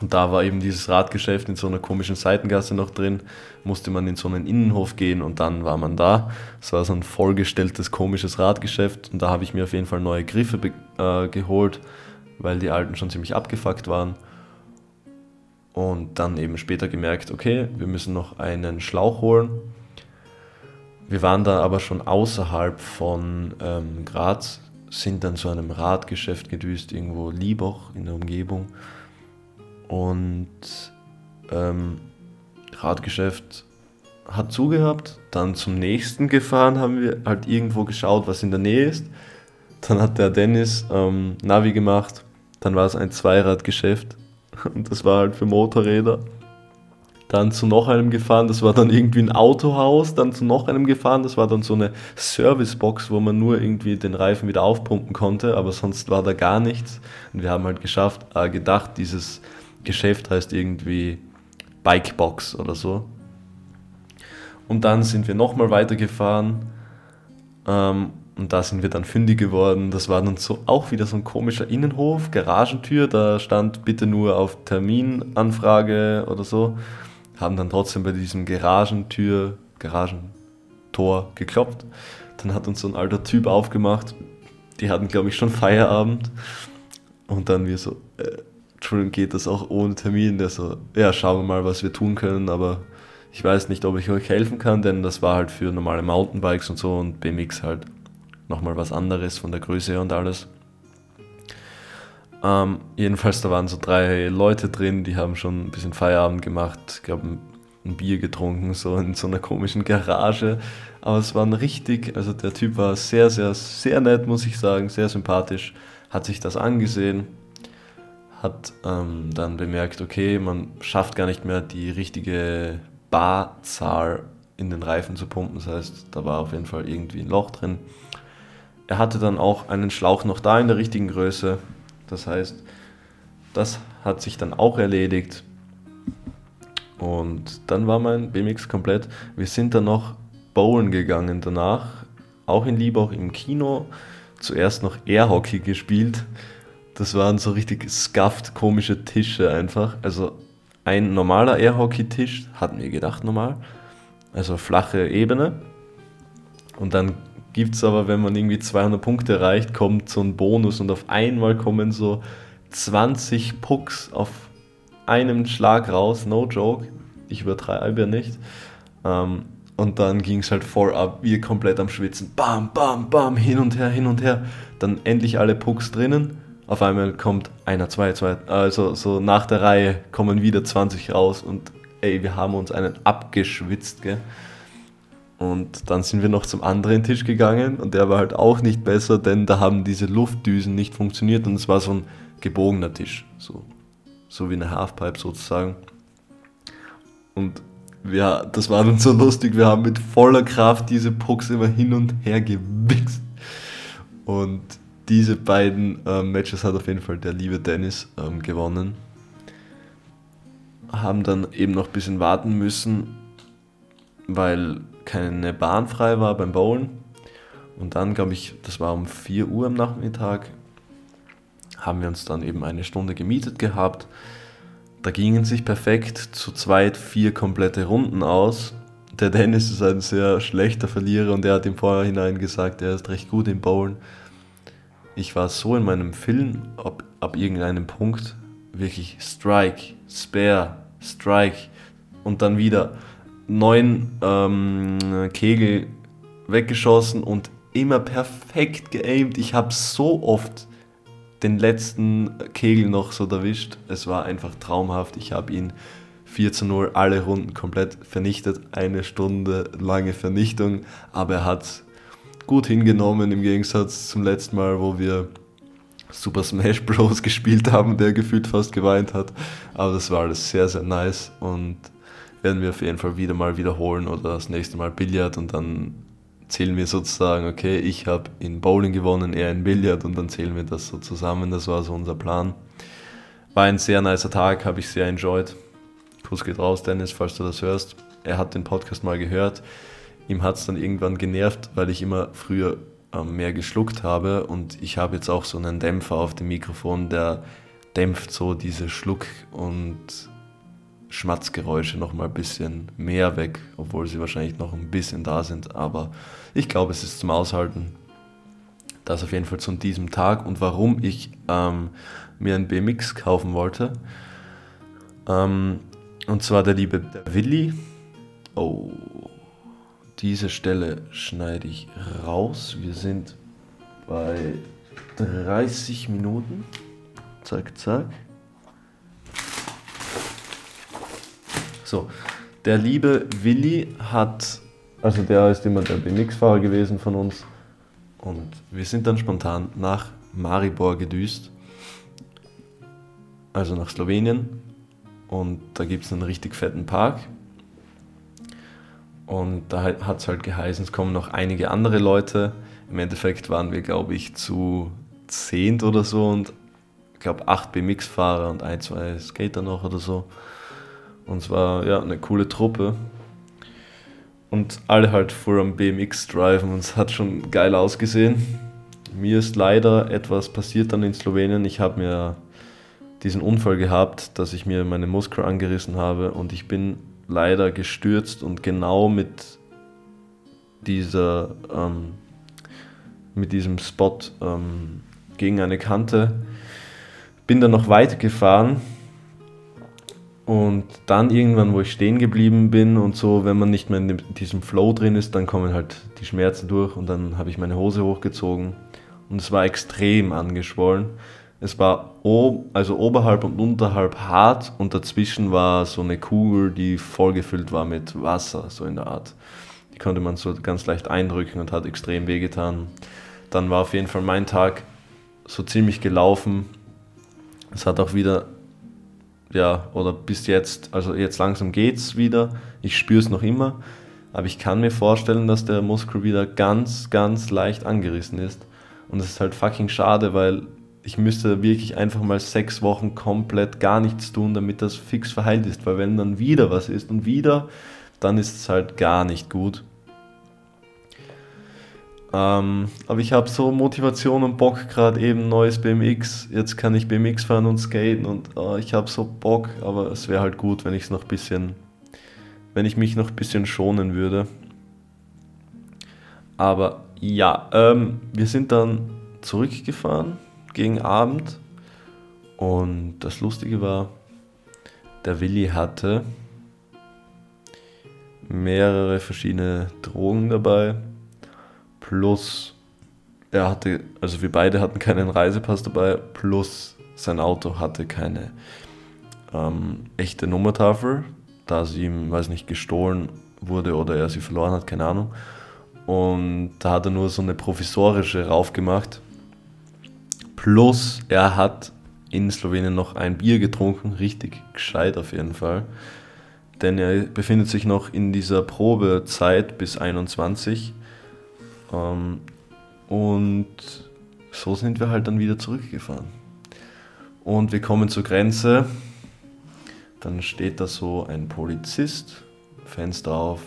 [0.00, 3.20] Und da war eben dieses Radgeschäft in so einer komischen Seitengasse noch drin,
[3.64, 6.30] musste man in so einen Innenhof gehen und dann war man da.
[6.60, 10.00] Es war so ein vollgestelltes komisches Radgeschäft und da habe ich mir auf jeden Fall
[10.00, 10.60] neue Griffe
[10.98, 11.80] äh, geholt,
[12.38, 14.16] weil die alten schon ziemlich abgefuckt waren.
[15.72, 19.50] Und dann eben später gemerkt, okay, wir müssen noch einen Schlauch holen.
[21.08, 26.92] Wir waren da aber schon außerhalb von ähm, Graz, sind dann zu einem Radgeschäft gedüst,
[26.92, 28.68] irgendwo Liebach in der Umgebung.
[29.88, 30.92] Und
[31.50, 32.00] ähm,
[32.78, 33.64] Radgeschäft
[34.26, 35.18] hat zugehabt.
[35.30, 39.06] Dann zum nächsten gefahren, haben wir halt irgendwo geschaut, was in der Nähe ist.
[39.82, 42.24] Dann hat der Dennis ähm, Navi gemacht.
[42.60, 44.16] Dann war es ein Zweiradgeschäft.
[44.74, 46.20] Und das war halt für Motorräder
[47.28, 50.86] dann zu noch einem gefahren, das war dann irgendwie ein Autohaus, dann zu noch einem
[50.86, 55.12] gefahren, das war dann so eine Servicebox, wo man nur irgendwie den Reifen wieder aufpumpen
[55.12, 57.00] konnte, aber sonst war da gar nichts.
[57.32, 59.40] Und wir haben halt geschafft, äh, gedacht, dieses
[59.86, 61.18] Geschäft heißt irgendwie
[61.82, 63.08] Bikebox oder so.
[64.68, 66.66] Und dann sind wir nochmal weitergefahren
[67.66, 69.90] ähm, und da sind wir dann fündig geworden.
[69.90, 74.36] Das war dann so auch wieder so ein komischer Innenhof, Garagentür, da stand bitte nur
[74.36, 76.76] auf Terminanfrage oder so
[77.36, 81.84] haben dann trotzdem bei diesem Garagentür, Garagentor geklopft.
[82.38, 84.14] Dann hat uns so ein alter Typ aufgemacht.
[84.80, 86.30] Die hatten, glaube ich, schon Feierabend.
[87.28, 88.38] Und dann wir so, äh,
[88.86, 90.38] Entschuldigung, geht das auch ohne Termin?
[90.38, 92.82] Der so, ja, schauen wir mal, was wir tun können, aber
[93.32, 96.70] ich weiß nicht, ob ich euch helfen kann, denn das war halt für normale Mountainbikes
[96.70, 97.86] und so und BMX halt
[98.46, 100.46] nochmal was anderes von der Größe und alles.
[102.44, 106.78] Ähm, jedenfalls, da waren so drei Leute drin, die haben schon ein bisschen Feierabend gemacht,
[106.86, 107.38] ich glaube,
[107.84, 110.60] ein Bier getrunken, so in so einer komischen Garage.
[111.00, 114.88] Aber es war richtig, also der Typ war sehr, sehr, sehr nett, muss ich sagen,
[114.90, 115.74] sehr sympathisch,
[116.08, 117.26] hat sich das angesehen,
[118.42, 124.24] hat ähm, dann bemerkt, okay, man schafft gar nicht mehr die richtige Barzahl
[124.56, 125.56] in den Reifen zu pumpen.
[125.56, 127.78] Das heißt, da war auf jeden Fall irgendwie ein Loch drin.
[128.86, 131.58] Er hatte dann auch einen Schlauch noch da in der richtigen Größe.
[132.08, 132.62] Das heißt,
[133.52, 135.42] das hat sich dann auch erledigt.
[136.98, 139.08] Und dann war mein BMX komplett.
[139.36, 140.14] Wir sind dann noch
[140.54, 142.04] bowlen gegangen danach,
[142.46, 143.86] auch in Liebach im Kino.
[144.40, 146.24] Zuerst noch Airhockey gespielt.
[146.96, 149.98] Das waren so richtig scuffed, komische Tische einfach.
[150.00, 150.38] Also
[150.84, 153.58] ein normaler Airhockey-Tisch, hatten wir gedacht normal.
[154.32, 155.60] Also flache Ebene.
[156.78, 157.12] Und dann
[157.52, 161.04] gibt es aber, wenn man irgendwie 200 Punkte erreicht, kommt so ein Bonus und auf
[161.08, 162.22] einmal kommen so
[162.70, 164.30] 20 Pucks auf
[165.04, 166.88] einem Schlag raus, no joke,
[167.28, 168.38] ich übertreibe ja nicht.
[169.04, 169.44] Ähm,
[169.76, 173.58] und dann ging es halt voll ab, wir komplett am Schwitzen, bam, bam, bam, hin
[173.58, 174.46] und her, hin und her.
[174.78, 176.38] Dann endlich alle Pucks drinnen.
[176.66, 181.42] Auf einmal kommt einer, zwei, zwei, also so nach der Reihe kommen wieder 20 raus
[181.42, 184.18] und ey, wir haben uns einen abgeschwitzt, gell.
[185.38, 188.84] Und dann sind wir noch zum anderen Tisch gegangen und der war halt auch nicht
[188.84, 192.04] besser, denn da haben diese Luftdüsen nicht funktioniert und es war so ein
[192.40, 193.62] gebogener Tisch, so,
[194.28, 195.76] so wie eine Halfpipe sozusagen.
[197.34, 197.60] Und
[198.10, 201.92] ja, das war dann so lustig, wir haben mit voller Kraft diese Pucks immer hin
[201.92, 203.22] und her gewichst.
[204.24, 204.62] Und
[205.08, 208.94] diese beiden ähm, Matches hat auf jeden Fall der liebe Dennis ähm, gewonnen.
[210.90, 213.16] Haben dann eben noch ein bisschen warten müssen,
[214.26, 216.90] weil keine Bahn frei war beim Bowlen.
[217.78, 220.48] Und dann, glaube ich, das war um 4 Uhr am Nachmittag,
[221.78, 224.06] haben wir uns dann eben eine Stunde gemietet gehabt.
[225.02, 228.74] Da gingen sich perfekt zu zweit vier komplette Runden aus.
[229.12, 233.08] Der Dennis ist ein sehr schlechter Verlierer und er hat im Vorhinein gesagt, er ist
[233.08, 233.96] recht gut im Bowlen.
[235.18, 238.36] Ich war so in meinem Film ab, ab irgendeinem Punkt
[238.74, 241.56] wirklich Strike, Spare, Strike
[242.22, 242.98] und dann wieder
[243.48, 244.98] neun ähm,
[245.32, 245.86] Kegel
[246.48, 249.38] weggeschossen und immer perfekt geaimt.
[249.38, 250.68] Ich habe so oft
[251.42, 253.78] den letzten Kegel noch so erwischt.
[253.88, 255.16] Es war einfach traumhaft.
[255.16, 255.72] Ich habe ihn
[256.26, 258.60] 4 zu 0 alle Runden komplett vernichtet.
[258.72, 260.82] Eine Stunde lange Vernichtung.
[261.12, 261.84] Aber er hat
[262.46, 265.28] gut hingenommen im Gegensatz zum letzten Mal, wo wir
[266.10, 267.22] Super Smash Bros.
[267.22, 269.32] gespielt haben, der gefühlt fast geweint hat.
[269.74, 271.76] Aber das war alles sehr, sehr nice und
[272.42, 275.94] werden wir auf jeden Fall wieder mal wiederholen oder das nächste Mal Billard und dann
[276.48, 280.54] zählen wir sozusagen, okay, ich habe in Bowling gewonnen, er in Billard und dann zählen
[280.54, 281.50] wir das so zusammen.
[281.50, 282.54] Das war so unser Plan.
[283.54, 285.56] War ein sehr nicer Tag, habe ich sehr enjoyed.
[286.28, 287.96] Kuss geht raus, Dennis, falls du das hörst.
[288.22, 289.62] Er hat den Podcast mal gehört.
[290.28, 292.78] Ihm hat es dann irgendwann genervt, weil ich immer früher
[293.12, 297.08] ähm, mehr geschluckt habe und ich habe jetzt auch so einen Dämpfer auf dem Mikrofon,
[297.08, 297.44] der
[297.96, 300.28] dämpft so diese Schluck- und
[301.08, 305.74] Schmatzgeräusche noch mal ein bisschen mehr weg, obwohl sie wahrscheinlich noch ein bisschen da sind.
[305.74, 306.10] Aber
[306.52, 307.94] ich glaube, es ist zum Aushalten.
[309.04, 311.90] Das auf jeden Fall zu diesem Tag und warum ich ähm,
[312.38, 313.92] mir ein BMX kaufen wollte.
[315.28, 315.80] Ähm,
[316.26, 317.72] und zwar der liebe Willi.
[318.56, 318.90] Oh,
[320.18, 321.88] diese Stelle schneide ich
[322.26, 322.76] raus.
[322.80, 323.36] Wir sind
[324.06, 324.54] bei
[325.16, 326.64] 30 Minuten.
[327.42, 328.06] Zack, zack.
[331.84, 332.10] So,
[332.64, 334.60] der liebe Willi hat,
[335.02, 337.44] also der ist immer der BMX-Fahrer gewesen von uns.
[338.18, 341.50] Und wir sind dann spontan nach Maribor gedüst,
[343.52, 344.60] also nach Slowenien.
[345.28, 347.20] Und da gibt es einen richtig fetten Park.
[349.26, 352.52] Und da hat es halt geheißen, es kommen noch einige andere Leute.
[352.90, 354.92] Im Endeffekt waren wir, glaube ich, zu
[355.26, 356.52] zehnt oder so und
[357.14, 360.24] ich glaube acht BMX-Fahrer und ein, zwei Skater noch oder so.
[361.26, 362.94] Und es war ja eine coole Truppe.
[364.50, 368.36] Und alle halt vor am BMX driven und es hat schon geil ausgesehen.
[369.12, 371.64] Mir ist leider etwas passiert dann in Slowenien.
[371.64, 372.36] Ich habe mir
[373.24, 378.42] diesen Unfall gehabt, dass ich mir meine Muskel angerissen habe und ich bin leider gestürzt
[378.42, 379.58] und genau mit
[380.86, 382.14] dieser ähm,
[383.34, 385.02] mit diesem Spot ähm,
[385.36, 386.40] gegen eine Kante
[387.46, 388.80] bin dann noch weitergefahren
[390.46, 394.22] und dann irgendwann, wo ich stehen geblieben bin und so, wenn man nicht mehr in
[394.36, 397.76] diesem Flow drin ist, dann kommen halt die Schmerzen durch und dann habe ich meine
[397.76, 398.74] Hose hochgezogen
[399.28, 401.10] und es war extrem angeschwollen.
[401.60, 406.98] Es war ob, also oberhalb und unterhalb hart und dazwischen war so eine Kugel, die
[406.98, 409.34] vollgefüllt war mit Wasser, so in der Art.
[409.94, 412.88] Die konnte man so ganz leicht eindrücken und hat extrem wehgetan.
[413.48, 414.82] Dann war auf jeden Fall mein Tag
[415.46, 416.66] so ziemlich gelaufen.
[417.72, 418.46] Es hat auch wieder,
[419.50, 422.50] ja, oder bis jetzt, also jetzt langsam geht's wieder.
[422.82, 423.80] Ich spüre es noch immer,
[424.34, 428.66] aber ich kann mir vorstellen, dass der Muskel wieder ganz, ganz leicht angerissen ist.
[429.08, 430.66] Und es ist halt fucking schade, weil
[431.06, 435.64] ich müsste wirklich einfach mal sechs Wochen komplett gar nichts tun, damit das fix verheilt
[435.64, 435.86] ist.
[435.86, 437.68] Weil wenn dann wieder was ist und wieder,
[438.18, 439.84] dann ist es halt gar nicht gut.
[442.32, 446.48] Ähm, aber ich habe so Motivation und Bock, gerade eben neues BMX.
[446.50, 450.26] Jetzt kann ich BMX fahren und skaten und oh, ich habe so Bock, aber es
[450.26, 451.76] wäre halt gut, wenn ich es noch ein bisschen,
[452.74, 454.48] wenn ich mich noch ein bisschen schonen würde.
[456.56, 459.08] Aber ja, ähm, wir sind dann
[459.40, 460.38] zurückgefahren
[460.76, 461.58] gegen Abend.
[462.58, 464.10] Und das Lustige war,
[465.24, 466.22] der Willi hatte
[468.48, 470.96] mehrere verschiedene Drogen dabei.
[471.98, 472.74] Plus,
[473.50, 476.16] er hatte, also wir beide hatten keinen Reisepass dabei.
[476.16, 478.50] Plus, sein Auto hatte keine
[479.54, 481.24] ähm, echte Nummertafel,
[481.64, 483.30] da sie ihm, weiß nicht, gestohlen
[483.62, 485.32] wurde oder er sie verloren hat, keine Ahnung.
[486.04, 489.22] Und da hat er nur so eine provisorische raufgemacht
[490.56, 491.92] Plus, er hat
[492.30, 495.84] in Slowenien noch ein Bier getrunken, richtig gescheit auf jeden Fall.
[496.82, 500.92] Denn er befindet sich noch in dieser Probezeit bis 21.
[501.92, 502.40] Ähm,
[503.08, 503.66] und
[504.50, 506.26] so sind wir halt dann wieder zurückgefahren.
[507.44, 508.86] Und wir kommen zur Grenze.
[510.20, 512.42] Dann steht da so ein Polizist,
[512.84, 513.62] Fenster auf.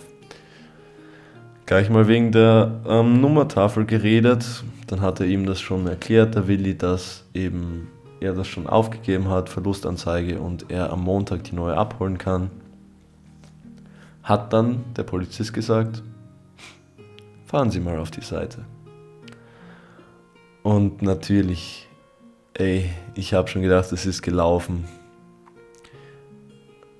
[1.65, 6.47] Gleich mal wegen der ähm, Nummertafel geredet dann hat er ihm das schon erklärt, der
[6.47, 11.77] Willi, dass eben er das schon aufgegeben hat, Verlustanzeige, und er am Montag die neue
[11.77, 12.49] abholen kann.
[14.23, 16.01] Hat dann der Polizist gesagt,
[17.45, 18.65] fahren Sie mal auf die Seite.
[20.63, 21.87] Und natürlich,
[22.55, 24.85] ey, ich habe schon gedacht, es ist gelaufen.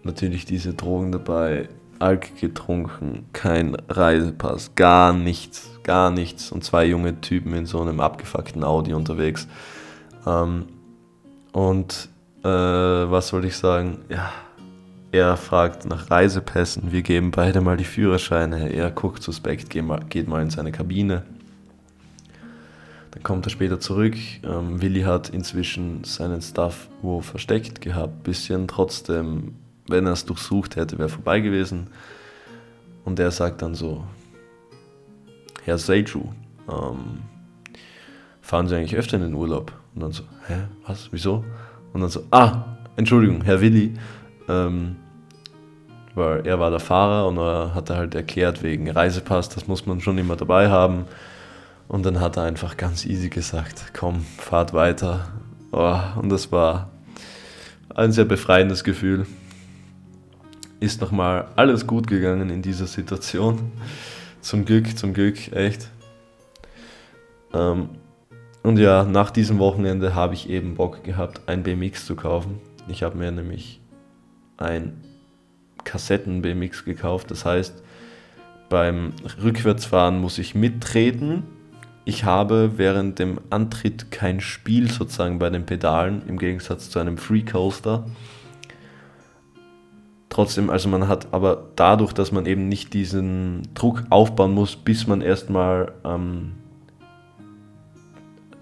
[0.03, 6.51] Natürlich diese Drogen dabei, Alk getrunken, kein Reisepass, gar nichts, gar nichts.
[6.51, 9.47] Und zwei junge Typen in so einem abgefuckten Audi unterwegs.
[10.25, 10.67] Ähm,
[11.51, 12.09] und
[12.43, 13.99] äh, was wollte ich sagen?
[14.09, 14.31] Ja,
[15.11, 16.91] er fragt nach Reisepässen.
[16.91, 18.71] Wir geben beide mal die Führerscheine.
[18.71, 21.23] Er guckt suspekt, geht mal, geht mal in seine Kabine.
[23.11, 24.15] Dann kommt er später zurück.
[24.43, 29.55] Ähm, Willi hat inzwischen seinen Stuff wo versteckt gehabt, bisschen trotzdem
[29.89, 31.87] wenn er es durchsucht hätte, wäre vorbei gewesen.
[33.05, 34.03] Und er sagt dann so,
[35.63, 36.29] Herr Seiju,
[36.69, 37.19] ähm,
[38.41, 39.71] fahren Sie eigentlich öfter in den Urlaub?
[39.95, 41.43] Und dann so, hä, was, wieso?
[41.93, 43.93] Und dann so, ah, Entschuldigung, Herr Willi,
[44.47, 44.95] ähm,
[46.15, 50.01] weil er war der Fahrer und er hat halt erklärt wegen Reisepass, das muss man
[50.01, 51.05] schon immer dabei haben.
[51.87, 55.29] Und dann hat er einfach ganz easy gesagt, komm, fahrt weiter.
[55.71, 56.89] Oh, und das war
[57.95, 59.25] ein sehr befreiendes Gefühl
[60.79, 63.71] ist nochmal alles gut gegangen in dieser Situation.
[64.41, 65.89] Zum Glück, zum Glück, echt.
[67.53, 67.89] Ähm,
[68.63, 72.59] und ja, nach diesem Wochenende habe ich eben Bock gehabt, ein BMX zu kaufen.
[72.87, 73.79] Ich habe mir nämlich
[74.57, 75.03] ein
[75.83, 77.31] Kassetten-BMX gekauft.
[77.31, 77.83] Das heißt,
[78.69, 81.43] beim Rückwärtsfahren muss ich mittreten.
[82.05, 87.17] Ich habe während dem Antritt kein Spiel sozusagen bei den Pedalen, im Gegensatz zu einem
[87.17, 88.05] Free Coaster
[90.29, 95.07] trotzdem, also man hat aber dadurch, dass man eben nicht diesen Druck aufbauen muss, bis
[95.07, 96.53] man erstmal ähm,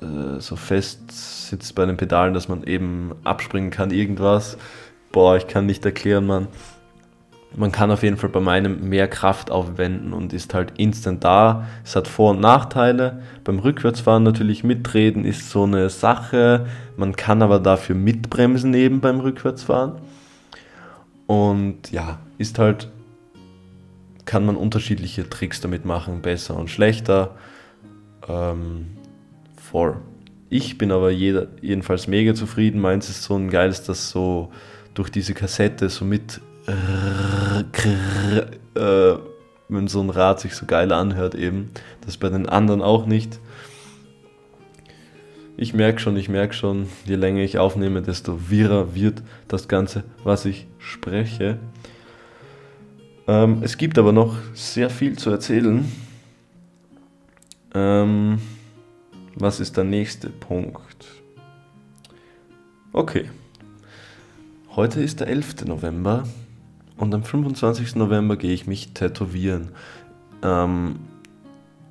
[0.01, 1.12] äh, so fest
[1.49, 4.58] sitzt bei den Pedalen, dass man eben abspringen kann, irgendwas.
[5.12, 6.48] Boah, ich kann nicht erklären, man.
[7.56, 11.65] Man kann auf jeden Fall bei meinem mehr Kraft aufwenden und ist halt instant da.
[11.83, 13.23] Es hat Vor- und Nachteile.
[13.46, 16.67] Beim Rückwärtsfahren natürlich mittreten ist so eine Sache.
[16.98, 19.94] Man kann aber dafür mitbremsen eben beim Rückwärtsfahren.
[21.28, 22.90] Und ja, ist halt,
[24.25, 27.36] kann man unterschiedliche Tricks damit machen, besser und schlechter.
[28.28, 28.88] Ähm,
[29.62, 29.98] voll.
[30.50, 32.80] Ich bin aber jeder, jedenfalls mega zufrieden.
[32.80, 34.52] Meins ist so ein geiles, das so
[34.94, 36.73] durch diese Kassette so mit, äh,
[39.69, 41.71] wenn so ein Rad sich so geil anhört eben.
[42.06, 43.40] Das bei den anderen auch nicht.
[45.58, 50.04] Ich merke schon, ich merke schon, je länger ich aufnehme, desto wirrer wird das Ganze,
[50.23, 51.60] was ich spreche.
[53.27, 55.92] Ähm, es gibt aber noch sehr viel zu erzählen.
[57.73, 58.40] Ähm,
[59.35, 61.06] was ist der nächste Punkt?
[62.94, 63.29] Okay.
[64.75, 65.65] Heute ist der 11.
[65.65, 66.23] November
[66.98, 67.96] und am 25.
[67.96, 69.71] November gehe ich mich tätowieren.
[70.42, 71.00] Ähm,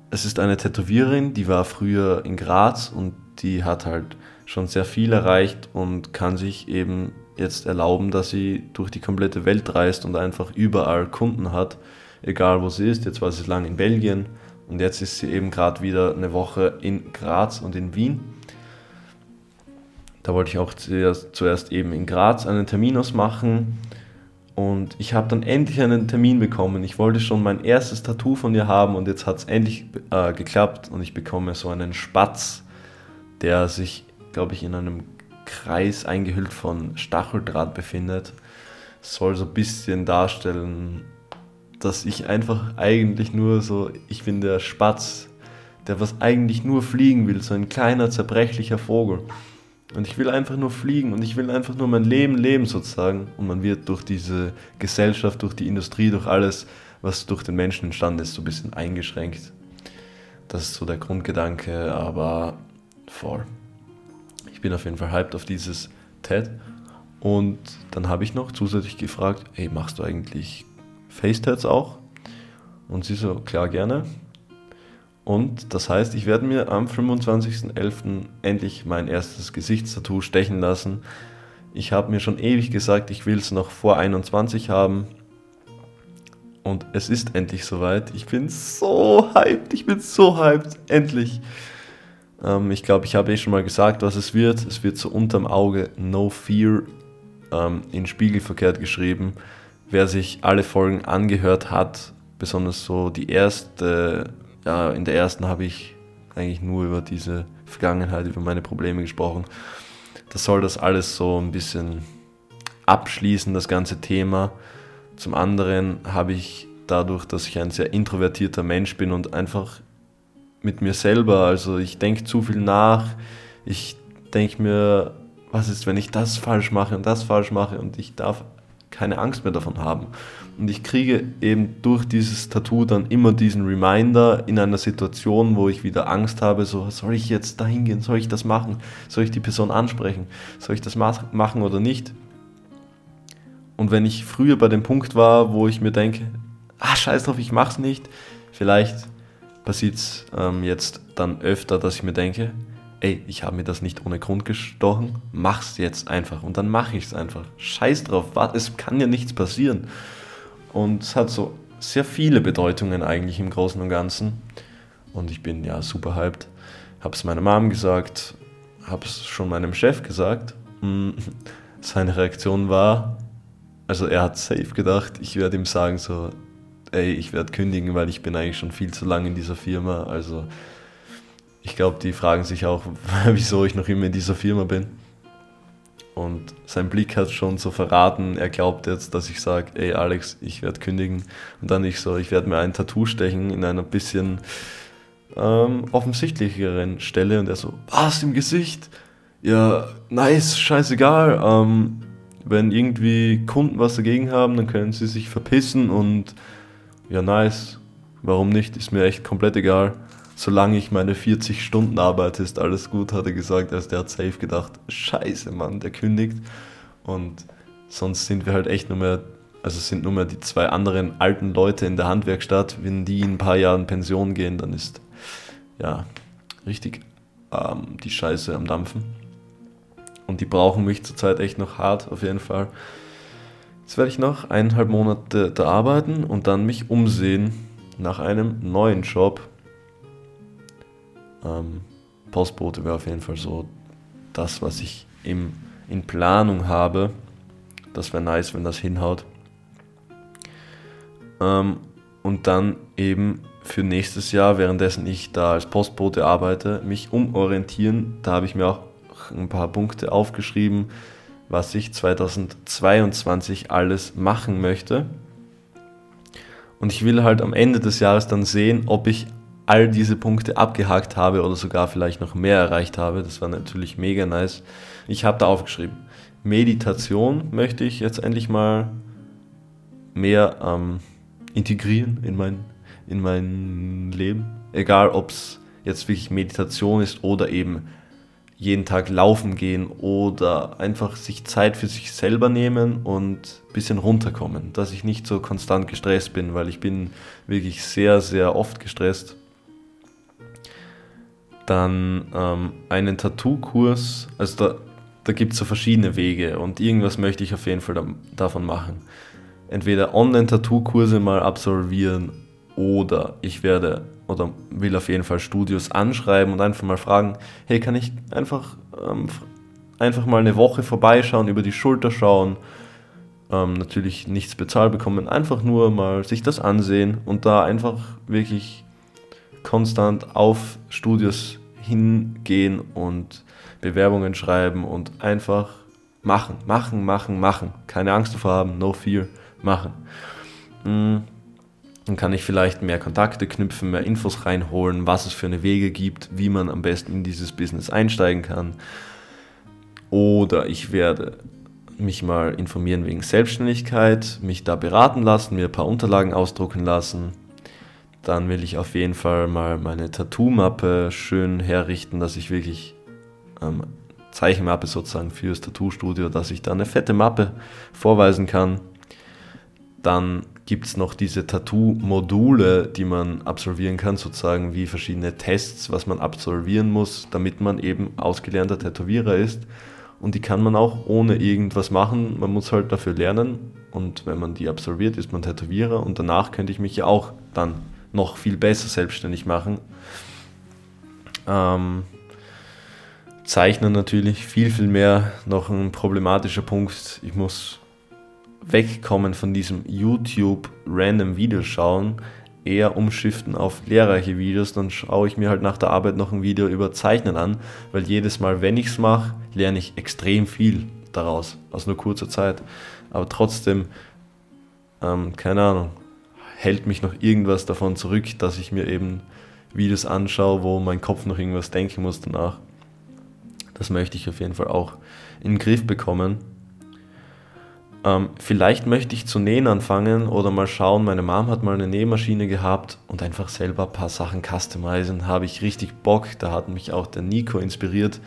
[0.09, 4.85] es ist eine Tätowiererin, die war früher in Graz und die hat halt schon sehr
[4.85, 10.05] viel erreicht und kann sich eben jetzt erlauben, dass sie durch die komplette Welt reist
[10.05, 11.77] und einfach überall Kunden hat,
[12.21, 13.05] egal wo sie ist.
[13.05, 14.27] Jetzt war sie lange in Belgien
[14.67, 18.19] und jetzt ist sie eben gerade wieder eine Woche in Graz und in Wien.
[20.23, 23.77] Da wollte ich auch zuerst, zuerst eben in Graz einen Termin ausmachen
[24.55, 26.83] und ich habe dann endlich einen Termin bekommen.
[26.83, 30.33] Ich wollte schon mein erstes Tattoo von ihr haben und jetzt hat es endlich äh,
[30.33, 32.63] geklappt und ich bekomme so einen Spatz,
[33.41, 35.03] der sich, glaube ich, in einem
[35.47, 38.33] Kreis eingehüllt von Stacheldraht befindet.
[39.01, 41.05] Soll so ein bisschen darstellen,
[41.79, 45.27] dass ich einfach eigentlich nur so, ich bin der Spatz,
[45.87, 49.21] der was eigentlich nur fliegen will, so ein kleiner zerbrechlicher Vogel.
[49.95, 53.27] Und ich will einfach nur fliegen und ich will einfach nur mein Leben leben sozusagen.
[53.37, 56.67] Und man wird durch diese Gesellschaft, durch die Industrie, durch alles,
[57.01, 59.53] was durch den Menschen entstanden ist, so ein bisschen eingeschränkt.
[60.49, 62.57] Das ist so der Grundgedanke, aber
[63.07, 63.45] voll.
[64.57, 65.87] Ich bin auf jeden Fall hyped auf dieses
[66.23, 66.49] TED.
[67.19, 67.59] Und
[67.91, 70.65] dann habe ich noch zusätzlich gefragt, hey, machst du eigentlich
[71.09, 71.99] FaceTags auch?
[72.87, 74.05] Und sie so, klar, gerne.
[75.25, 78.23] Und das heißt, ich werde mir am 25.11.
[78.41, 81.01] endlich mein erstes Gesichtstattoo stechen lassen.
[81.75, 85.05] Ich habe mir schon ewig gesagt, ich will es noch vor 21 haben.
[86.63, 88.11] Und es ist endlich soweit.
[88.15, 91.41] Ich bin so hyped, ich bin so hyped, endlich.
[92.43, 94.65] Ähm, ich glaube, ich habe eh schon mal gesagt, was es wird.
[94.65, 96.83] Es wird so unterm Auge No Fear
[97.51, 99.33] ähm, in Spiegelverkehrt geschrieben.
[99.89, 104.33] Wer sich alle Folgen angehört hat, besonders so die erste
[104.67, 105.95] ja, in der ersten habe ich
[106.35, 109.45] eigentlich nur über diese Vergangenheit, über meine Probleme gesprochen.
[110.29, 112.01] Das soll das alles so ein bisschen
[112.85, 114.51] abschließen, das ganze Thema.
[115.15, 119.79] Zum anderen habe ich dadurch, dass ich ein sehr introvertierter Mensch bin und einfach
[120.67, 123.15] mit mir selber, also ich denke zu viel nach,
[123.63, 123.95] ich
[124.33, 125.13] denke mir,
[125.49, 128.43] was ist, wenn ich das falsch mache und das falsch mache und ich darf
[128.91, 130.07] keine Angst mehr davon haben.
[130.57, 135.69] Und ich kriege eben durch dieses Tattoo dann immer diesen Reminder in einer Situation, wo
[135.69, 139.23] ich wieder Angst habe, so soll ich jetzt dahin gehen, soll ich das machen, soll
[139.23, 140.27] ich die Person ansprechen,
[140.59, 142.11] soll ich das machen oder nicht.
[143.77, 146.27] Und wenn ich früher bei dem Punkt war, wo ich mir denke,
[146.79, 148.09] ah scheiß drauf, ich mach's nicht,
[148.51, 149.07] vielleicht
[149.67, 152.53] passiert es ähm, jetzt dann öfter, dass ich mir denke,
[153.01, 156.95] ey, ich habe mir das nicht ohne Grund gestochen, mach's jetzt einfach und dann mache
[156.95, 157.43] ich es einfach.
[157.57, 159.89] Scheiß drauf, es kann ja nichts passieren.
[160.71, 164.41] Und es hat so sehr viele Bedeutungen eigentlich im Großen und Ganzen.
[165.11, 166.47] Und ich bin ja super hyped.
[167.01, 168.35] Hab's meiner Mom gesagt,
[168.89, 170.55] hab's schon meinem Chef gesagt.
[170.79, 171.09] Mm,
[171.81, 173.17] seine Reaktion war,
[173.85, 176.29] also er hat safe gedacht, ich werde ihm sagen so,
[176.91, 180.03] ey, ich werde kündigen, weil ich bin eigentlich schon viel zu lange in dieser Firma.
[180.03, 180.45] Also
[181.61, 182.83] ich glaube, die fragen sich auch,
[183.25, 184.87] wieso ich noch immer in dieser Firma bin.
[186.15, 190.37] Und sein Blick hat schon so verraten, er glaubt jetzt, dass ich sage, ey Alex,
[190.41, 191.23] ich werde kündigen.
[191.61, 194.39] Und dann ich so, ich werde mir ein Tattoo stechen in einer bisschen
[195.35, 197.39] ähm, offensichtlicheren Stelle.
[197.39, 198.89] Und er so, was im Gesicht?
[199.43, 201.39] Ja, nice, scheißegal.
[201.43, 202.01] Ähm,
[202.45, 206.33] wenn irgendwie Kunden was dagegen haben, dann können sie sich verpissen und
[207.09, 207.79] ja, nice.
[208.21, 208.77] Warum nicht?
[208.77, 209.93] Ist mir echt komplett egal
[210.37, 213.73] solange ich meine 40 Stunden arbeite, ist alles gut, hat er gesagt.
[213.73, 216.37] Also der hat safe gedacht, scheiße, Mann, der kündigt.
[217.03, 217.45] Und
[217.89, 219.23] sonst sind wir halt echt nur mehr,
[219.63, 222.77] also sind nur mehr die zwei anderen alten Leute in der Handwerkstatt.
[222.83, 225.01] Wenn die in ein paar Jahren Pension gehen, dann ist
[225.79, 226.05] ja
[226.67, 227.01] richtig
[227.51, 229.03] ähm, die Scheiße am Dampfen.
[230.27, 232.67] Und die brauchen mich zurzeit echt noch hart, auf jeden Fall.
[233.87, 237.53] Jetzt werde ich noch eineinhalb Monate da arbeiten und dann mich umsehen
[237.97, 239.39] nach einem neuen Job.
[241.41, 241.79] Ähm,
[242.29, 243.63] Postbote wäre auf jeden Fall so
[244.33, 245.53] das, was ich im,
[245.87, 247.11] in Planung habe.
[247.93, 249.23] Das wäre nice, wenn das hinhaut.
[251.39, 251.77] Ähm,
[252.23, 258.17] und dann eben für nächstes Jahr, währenddessen ich da als Postbote arbeite, mich umorientieren.
[258.21, 258.81] Da habe ich mir auch
[259.31, 260.89] ein paar Punkte aufgeschrieben,
[261.49, 265.05] was ich 2022 alles machen möchte.
[266.79, 269.27] Und ich will halt am Ende des Jahres dann sehen, ob ich
[269.65, 273.23] all diese Punkte abgehakt habe oder sogar vielleicht noch mehr erreicht habe.
[273.23, 274.63] Das war natürlich mega nice.
[275.07, 275.97] Ich habe da aufgeschrieben,
[276.43, 278.89] Meditation möchte ich jetzt endlich mal
[280.13, 280.99] mehr ähm,
[281.53, 282.59] integrieren in mein,
[283.07, 284.45] in mein Leben.
[284.71, 287.87] Egal, ob es jetzt wirklich Meditation ist oder eben
[288.59, 293.99] jeden Tag laufen gehen oder einfach sich Zeit für sich selber nehmen und ein bisschen
[293.99, 297.11] runterkommen, dass ich nicht so konstant gestresst bin, weil ich bin
[297.45, 299.35] wirklich sehr, sehr oft gestresst.
[301.67, 304.75] Dann ähm, einen Tattoo-Kurs, also da,
[305.23, 308.65] da gibt es so verschiedene Wege und irgendwas möchte ich auf jeden Fall da, davon
[308.65, 309.01] machen.
[309.69, 312.31] Entweder Online-Tattoo-Kurse mal absolvieren
[312.75, 317.79] oder ich werde oder will auf jeden Fall Studios anschreiben und einfach mal fragen, hey,
[317.79, 319.27] kann ich einfach, ähm,
[319.99, 322.57] einfach mal eine Woche vorbeischauen, über die Schulter schauen,
[323.51, 328.83] ähm, natürlich nichts bezahlt bekommen, einfach nur mal sich das ansehen und da einfach wirklich
[329.63, 333.43] konstant auf Studios hingehen und
[333.81, 335.69] Bewerbungen schreiben und einfach
[336.21, 337.73] machen, machen, machen, machen.
[337.87, 339.27] Keine Angst davor haben, no fear,
[339.61, 339.93] machen.
[340.83, 341.23] Mhm.
[342.07, 345.91] Dann kann ich vielleicht mehr Kontakte knüpfen, mehr Infos reinholen, was es für eine Wege
[345.91, 348.75] gibt, wie man am besten in dieses Business einsteigen kann.
[350.09, 351.37] Oder ich werde
[351.97, 357.33] mich mal informieren wegen Selbstständigkeit, mich da beraten lassen, mir ein paar Unterlagen ausdrucken lassen.
[358.21, 362.95] Dann will ich auf jeden Fall mal meine Tattoo-Mappe schön herrichten, dass ich wirklich
[363.61, 363.83] ähm,
[364.31, 367.51] Zeichenmappe sozusagen fürs Tattoo-Studio, dass ich da eine fette Mappe
[367.91, 368.79] vorweisen kann.
[370.01, 376.07] Dann gibt es noch diese Tattoo-Module, die man absolvieren kann, sozusagen wie verschiedene Tests, was
[376.07, 379.61] man absolvieren muss, damit man eben ausgelernter Tätowierer ist.
[380.19, 382.37] Und die kann man auch ohne irgendwas machen.
[382.39, 383.71] Man muss halt dafür lernen.
[383.91, 386.05] Und wenn man die absolviert, ist man Tätowierer.
[386.05, 387.75] Und danach könnte ich mich ja auch dann
[388.11, 389.79] noch viel besser selbstständig machen.
[391.47, 392.03] Ähm,
[393.45, 395.31] Zeichnen natürlich viel, viel mehr.
[395.45, 397.21] Noch ein problematischer Punkt.
[397.23, 397.79] Ich muss
[398.61, 402.21] wegkommen von diesem YouTube random Videos schauen,
[402.65, 406.43] eher umschiften auf lehrreiche Videos, dann schaue ich mir halt nach der Arbeit noch ein
[406.43, 407.57] Video über Zeichnen an,
[407.91, 412.29] weil jedes Mal, wenn ich es mache, lerne ich extrem viel daraus, aus nur kurzer
[412.29, 412.61] Zeit.
[413.09, 413.85] Aber trotzdem,
[415.01, 415.89] ähm, keine Ahnung,
[416.57, 419.21] hält mich noch irgendwas davon zurück, dass ich mir eben
[419.73, 422.59] Videos anschaue, wo mein Kopf noch irgendwas denken muss danach.
[423.75, 424.93] Das möchte ich auf jeden Fall auch
[425.39, 426.39] in den Griff bekommen.
[428.07, 431.87] Ähm, vielleicht möchte ich zu nähen anfangen oder mal schauen, meine Mom hat mal eine
[431.87, 436.27] Nähmaschine gehabt und einfach selber ein paar Sachen customizen, habe ich richtig Bock.
[436.39, 438.21] Da hat mich auch der Nico inspiriert,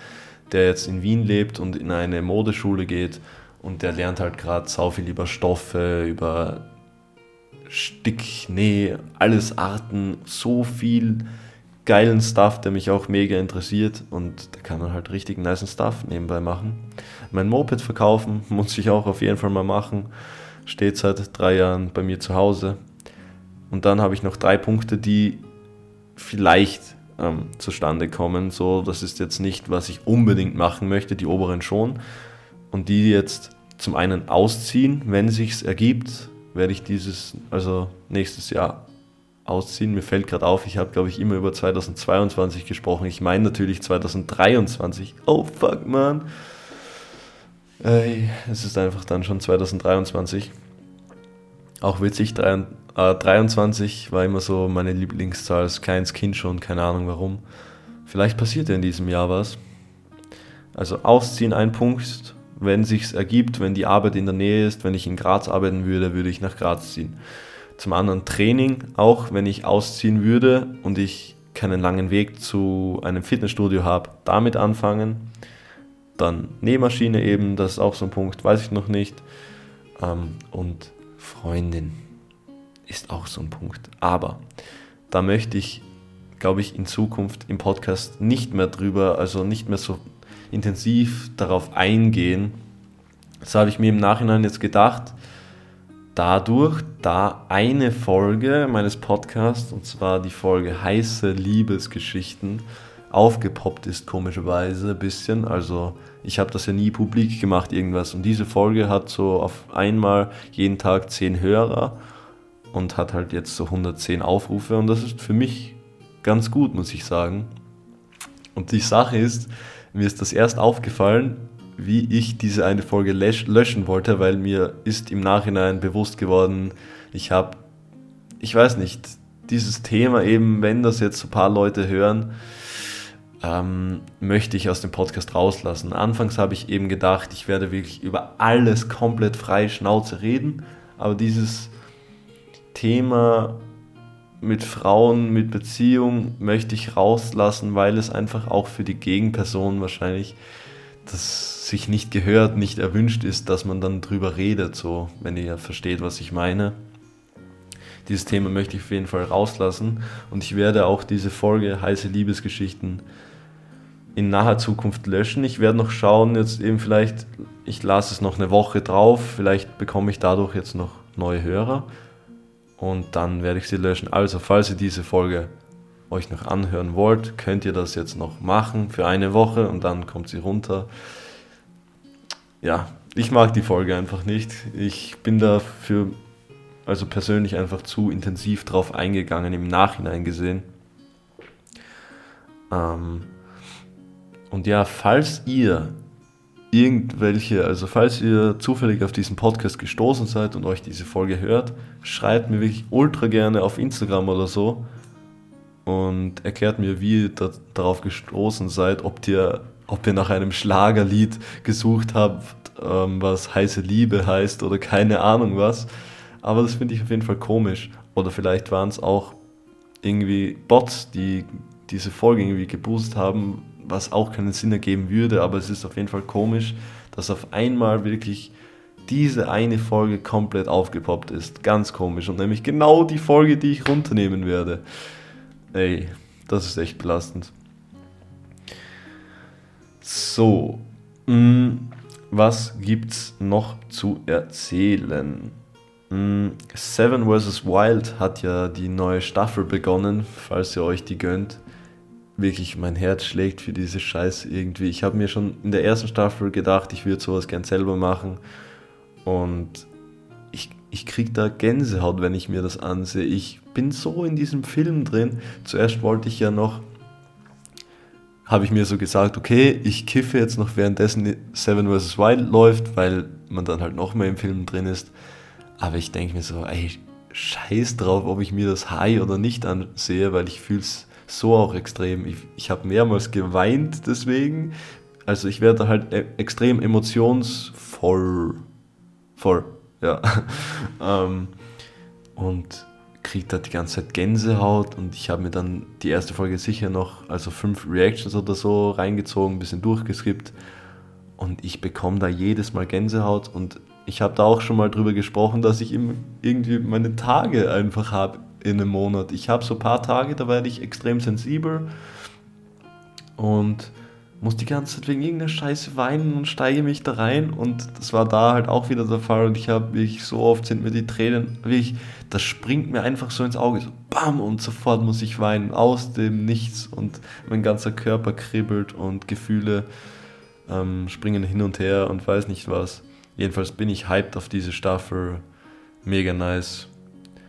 [0.52, 3.22] der jetzt in Wien lebt und in eine Modeschule geht
[3.62, 6.66] und der lernt halt gerade sau viel über Stoffe, über
[7.70, 11.24] Stick, Näh, alles Arten, so viel
[11.90, 16.04] geilen Stuff, der mich auch mega interessiert und da kann man halt richtig nice Stuff
[16.08, 16.78] nebenbei machen.
[17.32, 20.06] Mein Moped verkaufen muss ich auch auf jeden Fall mal machen.
[20.66, 22.76] Steht seit drei Jahren bei mir zu Hause.
[23.72, 25.40] Und dann habe ich noch drei Punkte, die
[26.14, 28.52] vielleicht ähm, zustande kommen.
[28.52, 31.98] So, das ist jetzt nicht, was ich unbedingt machen möchte, die oberen schon.
[32.70, 38.86] Und die jetzt zum einen ausziehen, wenn sich's ergibt, werde ich dieses, also nächstes Jahr
[39.50, 39.94] ausziehen.
[39.94, 43.06] Mir fällt gerade auf, ich habe, glaube ich, immer über 2022 gesprochen.
[43.06, 45.14] Ich meine natürlich 2023.
[45.26, 46.30] Oh fuck, man.
[47.84, 50.50] Äh, es ist einfach dann schon 2023.
[51.80, 57.06] Auch witzig, 23 äh, war immer so meine Lieblingszahl als kleines Kind schon, keine Ahnung
[57.06, 57.38] warum.
[58.04, 59.56] Vielleicht passiert ja in diesem Jahr was.
[60.74, 64.94] Also ausziehen ein Punkt, wenn sich's ergibt, wenn die Arbeit in der Nähe ist, wenn
[64.94, 67.16] ich in Graz arbeiten würde, würde ich nach Graz ziehen.
[67.80, 73.22] Zum anderen Training, auch wenn ich ausziehen würde und ich keinen langen Weg zu einem
[73.22, 75.30] Fitnessstudio habe, damit anfangen.
[76.18, 79.22] Dann Nähmaschine eben, das ist auch so ein Punkt, weiß ich noch nicht.
[80.02, 81.92] Ähm, und Freundin
[82.86, 83.88] ist auch so ein Punkt.
[83.98, 84.40] Aber
[85.08, 85.80] da möchte ich,
[86.38, 89.98] glaube ich, in Zukunft im Podcast nicht mehr drüber, also nicht mehr so
[90.50, 92.52] intensiv darauf eingehen.
[93.40, 95.14] Das habe ich mir im Nachhinein jetzt gedacht,
[96.14, 102.62] dadurch, da eine Folge meines Podcasts, und zwar die Folge heiße Liebesgeschichten,
[103.10, 105.44] aufgepoppt ist, komischerweise ein bisschen.
[105.44, 108.14] Also ich habe das ja nie publik gemacht, irgendwas.
[108.14, 111.98] Und diese Folge hat so auf einmal jeden Tag 10 Hörer
[112.72, 114.78] und hat halt jetzt so 110 Aufrufe.
[114.78, 115.74] Und das ist für mich
[116.22, 117.46] ganz gut, muss ich sagen.
[118.54, 119.48] Und die Sache ist,
[119.92, 121.48] mir ist das erst aufgefallen,
[121.86, 126.72] wie ich diese eine Folge löschen wollte, weil mir ist im Nachhinein bewusst geworden,
[127.12, 127.56] ich habe,
[128.38, 129.08] ich weiß nicht,
[129.48, 132.32] dieses Thema eben, wenn das jetzt ein paar Leute hören,
[133.42, 135.92] ähm, möchte ich aus dem Podcast rauslassen.
[135.92, 140.62] Anfangs habe ich eben gedacht, ich werde wirklich über alles komplett frei Schnauze reden,
[140.98, 141.70] aber dieses
[142.74, 143.58] Thema
[144.40, 150.34] mit Frauen, mit Beziehung möchte ich rauslassen, weil es einfach auch für die Gegenperson wahrscheinlich
[151.10, 155.56] das sich nicht gehört, nicht erwünscht ist, dass man dann drüber redet, so, wenn ihr
[155.56, 156.72] versteht, was ich meine.
[158.08, 162.08] Dieses Thema möchte ich auf jeden Fall rauslassen und ich werde auch diese Folge heiße
[162.08, 163.02] Liebesgeschichten
[164.16, 165.44] in naher Zukunft löschen.
[165.44, 167.26] Ich werde noch schauen, jetzt eben vielleicht,
[167.64, 171.86] ich lasse es noch eine Woche drauf, vielleicht bekomme ich dadurch jetzt noch neue Hörer
[172.76, 174.12] und dann werde ich sie löschen.
[174.12, 175.48] Also, falls ihr diese Folge
[176.10, 180.06] euch noch anhören wollt, könnt ihr das jetzt noch machen für eine Woche und dann
[180.06, 180.88] kommt sie runter.
[182.62, 184.52] Ja, ich mag die Folge einfach nicht.
[184.74, 186.08] Ich bin dafür
[186.86, 190.62] also persönlich einfach zu intensiv drauf eingegangen, im Nachhinein gesehen.
[192.72, 193.22] Ähm,
[194.50, 195.94] und ja, falls ihr
[196.70, 201.72] irgendwelche, also falls ihr zufällig auf diesen Podcast gestoßen seid und euch diese Folge hört,
[202.02, 204.84] schreibt mir wirklich ultra gerne auf Instagram oder so
[205.84, 210.52] und erklärt mir, wie ihr da, darauf gestoßen seid, ob ihr, ob ihr nach einem
[210.52, 215.86] Schlagerlied gesucht habt, ähm, was heiße Liebe heißt oder keine Ahnung was.
[216.42, 217.90] Aber das finde ich auf jeden Fall komisch.
[218.14, 219.34] Oder vielleicht waren es auch
[220.02, 221.44] irgendwie Bots, die
[221.90, 225.96] diese Folge irgendwie geboostet haben, was auch keinen Sinn ergeben würde, aber es ist auf
[225.96, 226.74] jeden Fall komisch,
[227.10, 228.52] dass auf einmal wirklich
[229.08, 231.64] diese eine Folge komplett aufgepoppt ist.
[231.64, 232.28] Ganz komisch.
[232.28, 234.82] Und nämlich genau die Folge, die ich runternehmen werde.
[235.72, 236.08] Ey,
[236.46, 237.52] das ist echt belastend.
[240.12, 240.80] So,
[241.26, 241.70] mm,
[242.32, 245.52] was gibt's noch zu erzählen?
[246.10, 247.64] Mm, Seven vs.
[247.64, 251.60] Wild hat ja die neue Staffel begonnen, falls ihr euch die gönnt
[252.36, 254.88] wirklich mein Herz schlägt für diese Scheiße irgendwie.
[254.88, 258.38] Ich habe mir schon in der ersten Staffel gedacht, ich würde sowas gern selber machen.
[259.24, 259.86] Und
[260.50, 263.24] ich, ich kriege da Gänsehaut, wenn ich mir das ansehe.
[263.24, 265.38] Ich bin so in diesem Film drin.
[265.62, 266.80] Zuerst wollte ich ja noch,
[268.50, 272.18] habe ich mir so gesagt, okay, ich kiffe jetzt noch währenddessen Seven vs.
[272.18, 275.12] Wild läuft, weil man dann halt noch mehr im Film drin ist.
[275.78, 276.90] Aber ich denke mir so, ey,
[277.32, 281.54] scheiß drauf, ob ich mir das High oder nicht ansehe, weil ich fühle es so
[281.54, 282.26] auch extrem.
[282.26, 284.72] Ich, ich habe mehrmals geweint deswegen.
[285.26, 288.56] Also ich werde halt e extrem emotionsvoll.
[289.36, 289.64] Voll,
[290.02, 290.20] ja.
[291.00, 291.46] ähm,
[292.34, 292.84] und
[293.30, 296.90] kriege da die ganze Zeit Gänsehaut und ich habe mir dann die erste Folge sicher
[296.90, 300.52] noch, also fünf Reactions oder so reingezogen, ein bisschen durchgeskippt
[301.36, 305.12] und ich bekomme da jedes Mal Gänsehaut und ich habe da auch schon mal drüber
[305.12, 305.96] gesprochen, dass ich
[306.42, 309.30] irgendwie meine Tage einfach habe in einem Monat.
[309.30, 311.88] Ich habe so ein paar Tage, da werde ich extrem sensibel
[313.36, 313.92] und
[314.40, 317.50] muss die ganze Zeit wegen irgendeiner Scheiße weinen und steige mich da rein.
[317.50, 319.46] Und das war da halt auch wieder der Fall.
[319.46, 321.94] Und ich habe wirklich so oft sind mir die Tränen wirklich
[322.30, 323.80] das springt mir einfach so ins Auge.
[323.80, 325.72] So bam und sofort muss ich weinen.
[325.72, 326.86] Aus dem Nichts.
[326.86, 329.84] Und mein ganzer Körper kribbelt und Gefühle
[330.68, 333.02] ähm, springen hin und her und weiß nicht was.
[333.36, 335.40] Jedenfalls bin ich hyped auf diese Staffel.
[336.04, 336.86] Mega nice.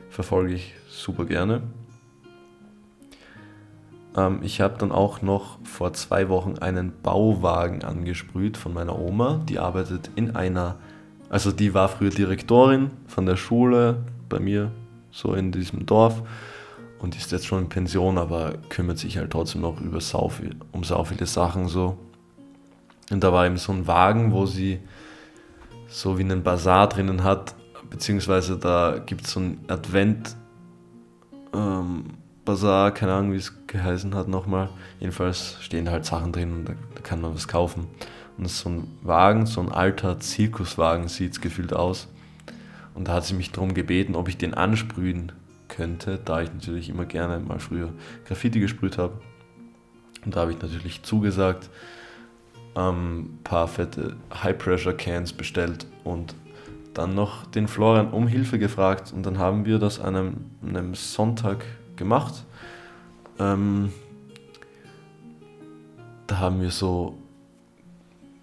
[0.10, 1.62] Verfolge ich super gerne.
[4.16, 9.42] Ähm, ich habe dann auch noch vor zwei Wochen einen Bauwagen angesprüht von meiner Oma.
[9.48, 10.76] Die arbeitet in einer,
[11.30, 14.72] also die war früher Direktorin von der Schule bei mir,
[15.12, 16.22] so in diesem Dorf.
[17.00, 20.56] Und ist jetzt schon in Pension, aber kümmert sich halt trotzdem noch über sau viel,
[20.72, 21.98] um sau viele Sachen so.
[23.10, 24.80] Und da war eben so ein Wagen, wo sie
[25.88, 27.56] so wie einen Bazar drinnen hat,
[27.90, 30.36] beziehungsweise da gibt es so ein Advent,
[31.54, 32.06] ähm,
[32.46, 34.70] Bazaar, keine Ahnung, wie es geheißen hat nochmal.
[35.00, 37.88] Jedenfalls stehen halt Sachen drin und da, da, kann man was kaufen.
[38.38, 42.08] Und so ein Wagen, so ein alter Zirkuswagen sieht es gefühlt aus.
[42.96, 45.32] Und da hat sie mich darum gebeten, ob ich den ansprühen
[45.68, 47.94] könnte, da ich natürlich immer gerne mal früher
[48.26, 49.22] Graffiti gesprüht habe.
[50.26, 51.70] Und da habe ich natürlich zugesagt,
[52.74, 56.36] ein ähm, paar fette High-Pressure-Cans bestellt und
[56.94, 60.36] dann noch den Florian um Hilfe gefragt und dann haben wir das an einem,
[60.66, 61.66] einem Sonntag
[62.02, 62.44] gemacht.
[63.40, 63.94] Ähm,
[66.28, 67.18] da haben wir so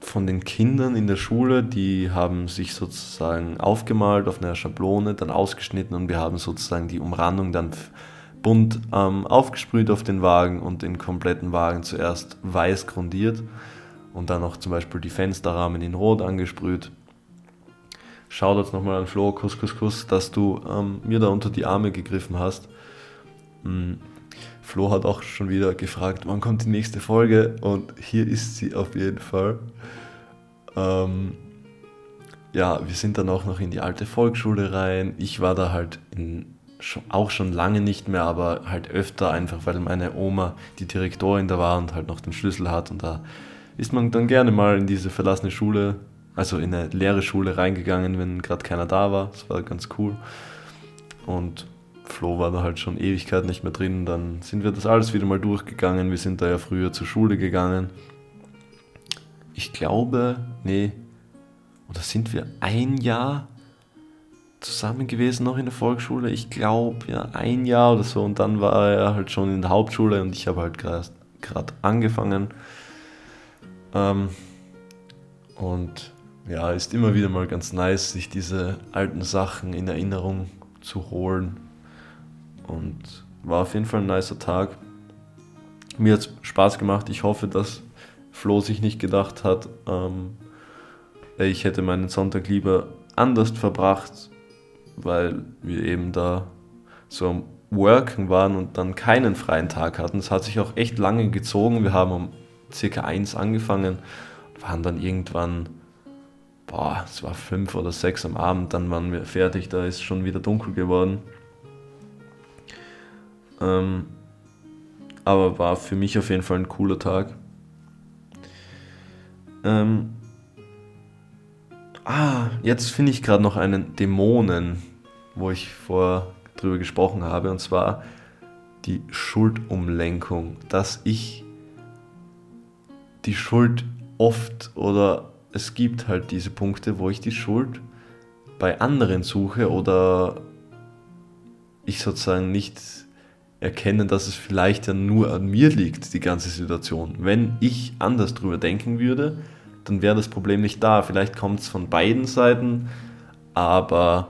[0.01, 5.31] von den Kindern in der Schule, die haben sich sozusagen aufgemalt auf einer Schablone, dann
[5.31, 7.73] ausgeschnitten und wir haben sozusagen die Umrandung dann
[8.41, 13.43] bunt ähm, aufgesprüht auf den Wagen und den kompletten Wagen zuerst weiß grundiert
[14.15, 16.93] und dann auch zum Beispiel die Fensterrahmen in Rot angesprüht
[18.29, 21.91] Shoutouts nochmal an Flo, Kuss, Kuss, Kuss, dass du ähm, mir da unter die Arme
[21.91, 22.69] gegriffen hast.
[23.69, 23.99] Hm,
[24.63, 28.75] Flo hat auch schon wieder gefragt, wann kommt die nächste Folge und hier ist sie
[28.75, 29.59] auf jeden Fall.
[30.75, 31.33] Ähm,
[32.55, 35.15] ja, wir sind dann auch noch in die alte Volksschule rein.
[35.19, 36.47] Ich war da halt in,
[37.11, 41.59] auch schon lange nicht mehr, aber halt öfter einfach, weil meine Oma die Direktorin da
[41.59, 43.23] war und halt noch den Schlüssel hat und da
[43.77, 45.97] ist man dann gerne mal in diese verlassene Schule,
[46.35, 49.29] also in eine leere Schule reingegangen, wenn gerade keiner da war.
[49.33, 50.17] Das war ganz cool.
[51.27, 51.67] Und
[52.11, 54.07] Flo war da halt schon Ewigkeit nicht mehr drin.
[54.07, 56.11] Dann sind wir das alles wieder mal durchgegangen.
[56.11, 57.91] Wir sind da ja früher zur Schule gegangen.
[59.55, 60.93] Ich glaube, nee,
[61.89, 63.49] oder sind wir ein Jahr
[64.61, 66.31] zusammen gewesen noch in der Volksschule?
[66.31, 68.25] Ich glaube, ja, ein Jahr oder so.
[68.25, 72.49] Und dann war er halt schon in der Hauptschule und ich habe halt gerade angefangen.
[73.95, 74.29] Ähm,
[75.57, 76.13] und
[76.49, 80.49] ja, ist immer wieder mal ganz nice, sich diese alten Sachen in Erinnerung
[80.81, 81.68] zu holen.
[82.69, 84.77] Und war auf jeden Fall ein nicer Tag.
[85.99, 87.09] Mir hat es Spaß gemacht.
[87.09, 87.83] Ich hoffe, dass
[88.31, 90.37] Flo sich nicht gedacht hat, ähm,
[91.39, 94.31] ich hätte meinen Sonntag lieber anders verbracht,
[94.97, 96.49] weil wir eben da
[97.09, 100.19] so am Worken waren und dann keinen freien Tag hatten.
[100.19, 101.85] Es hat sich auch echt lange gezogen.
[101.85, 102.29] Wir haben um
[102.73, 103.99] circa eins angefangen
[104.55, 105.69] und waren dann irgendwann,
[106.67, 110.25] boah, es war fünf oder sechs am Abend, dann waren wir fertig, da ist schon
[110.25, 111.23] wieder dunkel geworden.
[113.61, 114.07] Ähm,
[115.25, 117.35] aber war für mich auf jeden Fall ein cooler Tag.
[119.65, 120.11] Ähm,
[122.05, 124.83] ah, jetzt finde ich gerade noch einen Dämonen,
[125.35, 128.03] wo ich vor drüber gesprochen habe, und zwar
[128.85, 131.45] die Schuldumlenkung, dass ich
[133.25, 133.85] die Schuld
[134.17, 137.81] oft oder es gibt halt diese Punkte, wo ich die Schuld
[138.59, 140.41] bei anderen suche oder
[141.85, 142.81] ich sozusagen nicht
[143.61, 147.17] erkenne, dass es vielleicht ja nur an mir liegt, die ganze Situation.
[147.19, 149.39] Wenn ich anders drüber denken würde,
[149.85, 151.03] dann wäre das Problem nicht da.
[151.03, 152.89] Vielleicht kommt es von beiden Seiten,
[153.55, 154.29] aber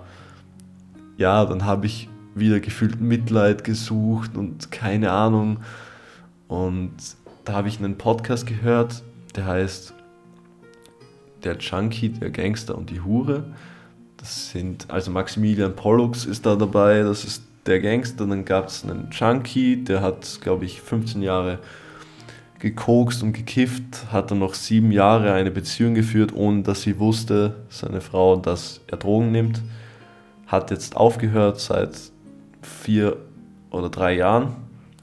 [1.16, 5.58] ja, dann habe ich wieder gefühlt Mitleid gesucht und keine Ahnung.
[6.46, 6.94] Und
[7.44, 9.02] da habe ich einen Podcast gehört,
[9.36, 9.94] der heißt
[11.44, 13.44] Der Junkie, der Gangster und die Hure.
[14.16, 18.26] Das sind, also Maximilian Pollux ist da dabei, das ist der Gangster.
[18.26, 21.58] Dann gab es einen Junkie, der hat, glaube ich, 15 Jahre
[22.58, 27.54] gekokst und gekifft, hat dann noch sieben Jahre eine Beziehung geführt, ohne dass sie wusste,
[27.68, 29.62] seine Frau, dass er Drogen nimmt.
[30.46, 31.96] Hat jetzt aufgehört seit
[32.62, 33.16] vier
[33.70, 34.56] oder drei Jahren.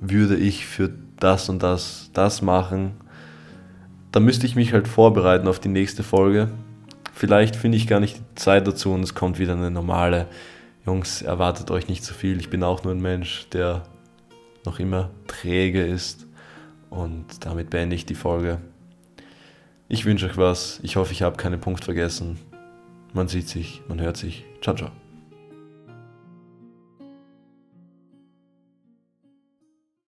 [0.00, 0.90] würde ich für
[1.22, 2.92] das und das das machen.
[4.10, 6.50] Da müsste ich mich halt vorbereiten auf die nächste Folge.
[7.14, 10.26] Vielleicht finde ich gar nicht die Zeit dazu und es kommt wieder eine normale.
[10.84, 12.40] Jungs, erwartet euch nicht zu so viel.
[12.40, 13.84] Ich bin auch nur ein Mensch, der
[14.64, 16.26] noch immer träge ist.
[16.90, 18.58] Und damit beende ich die Folge.
[19.88, 20.80] Ich wünsche euch was.
[20.82, 22.38] Ich hoffe, ich habe keinen Punkt vergessen.
[23.14, 24.44] Man sieht sich, man hört sich.
[24.60, 25.01] Ciao, ciao.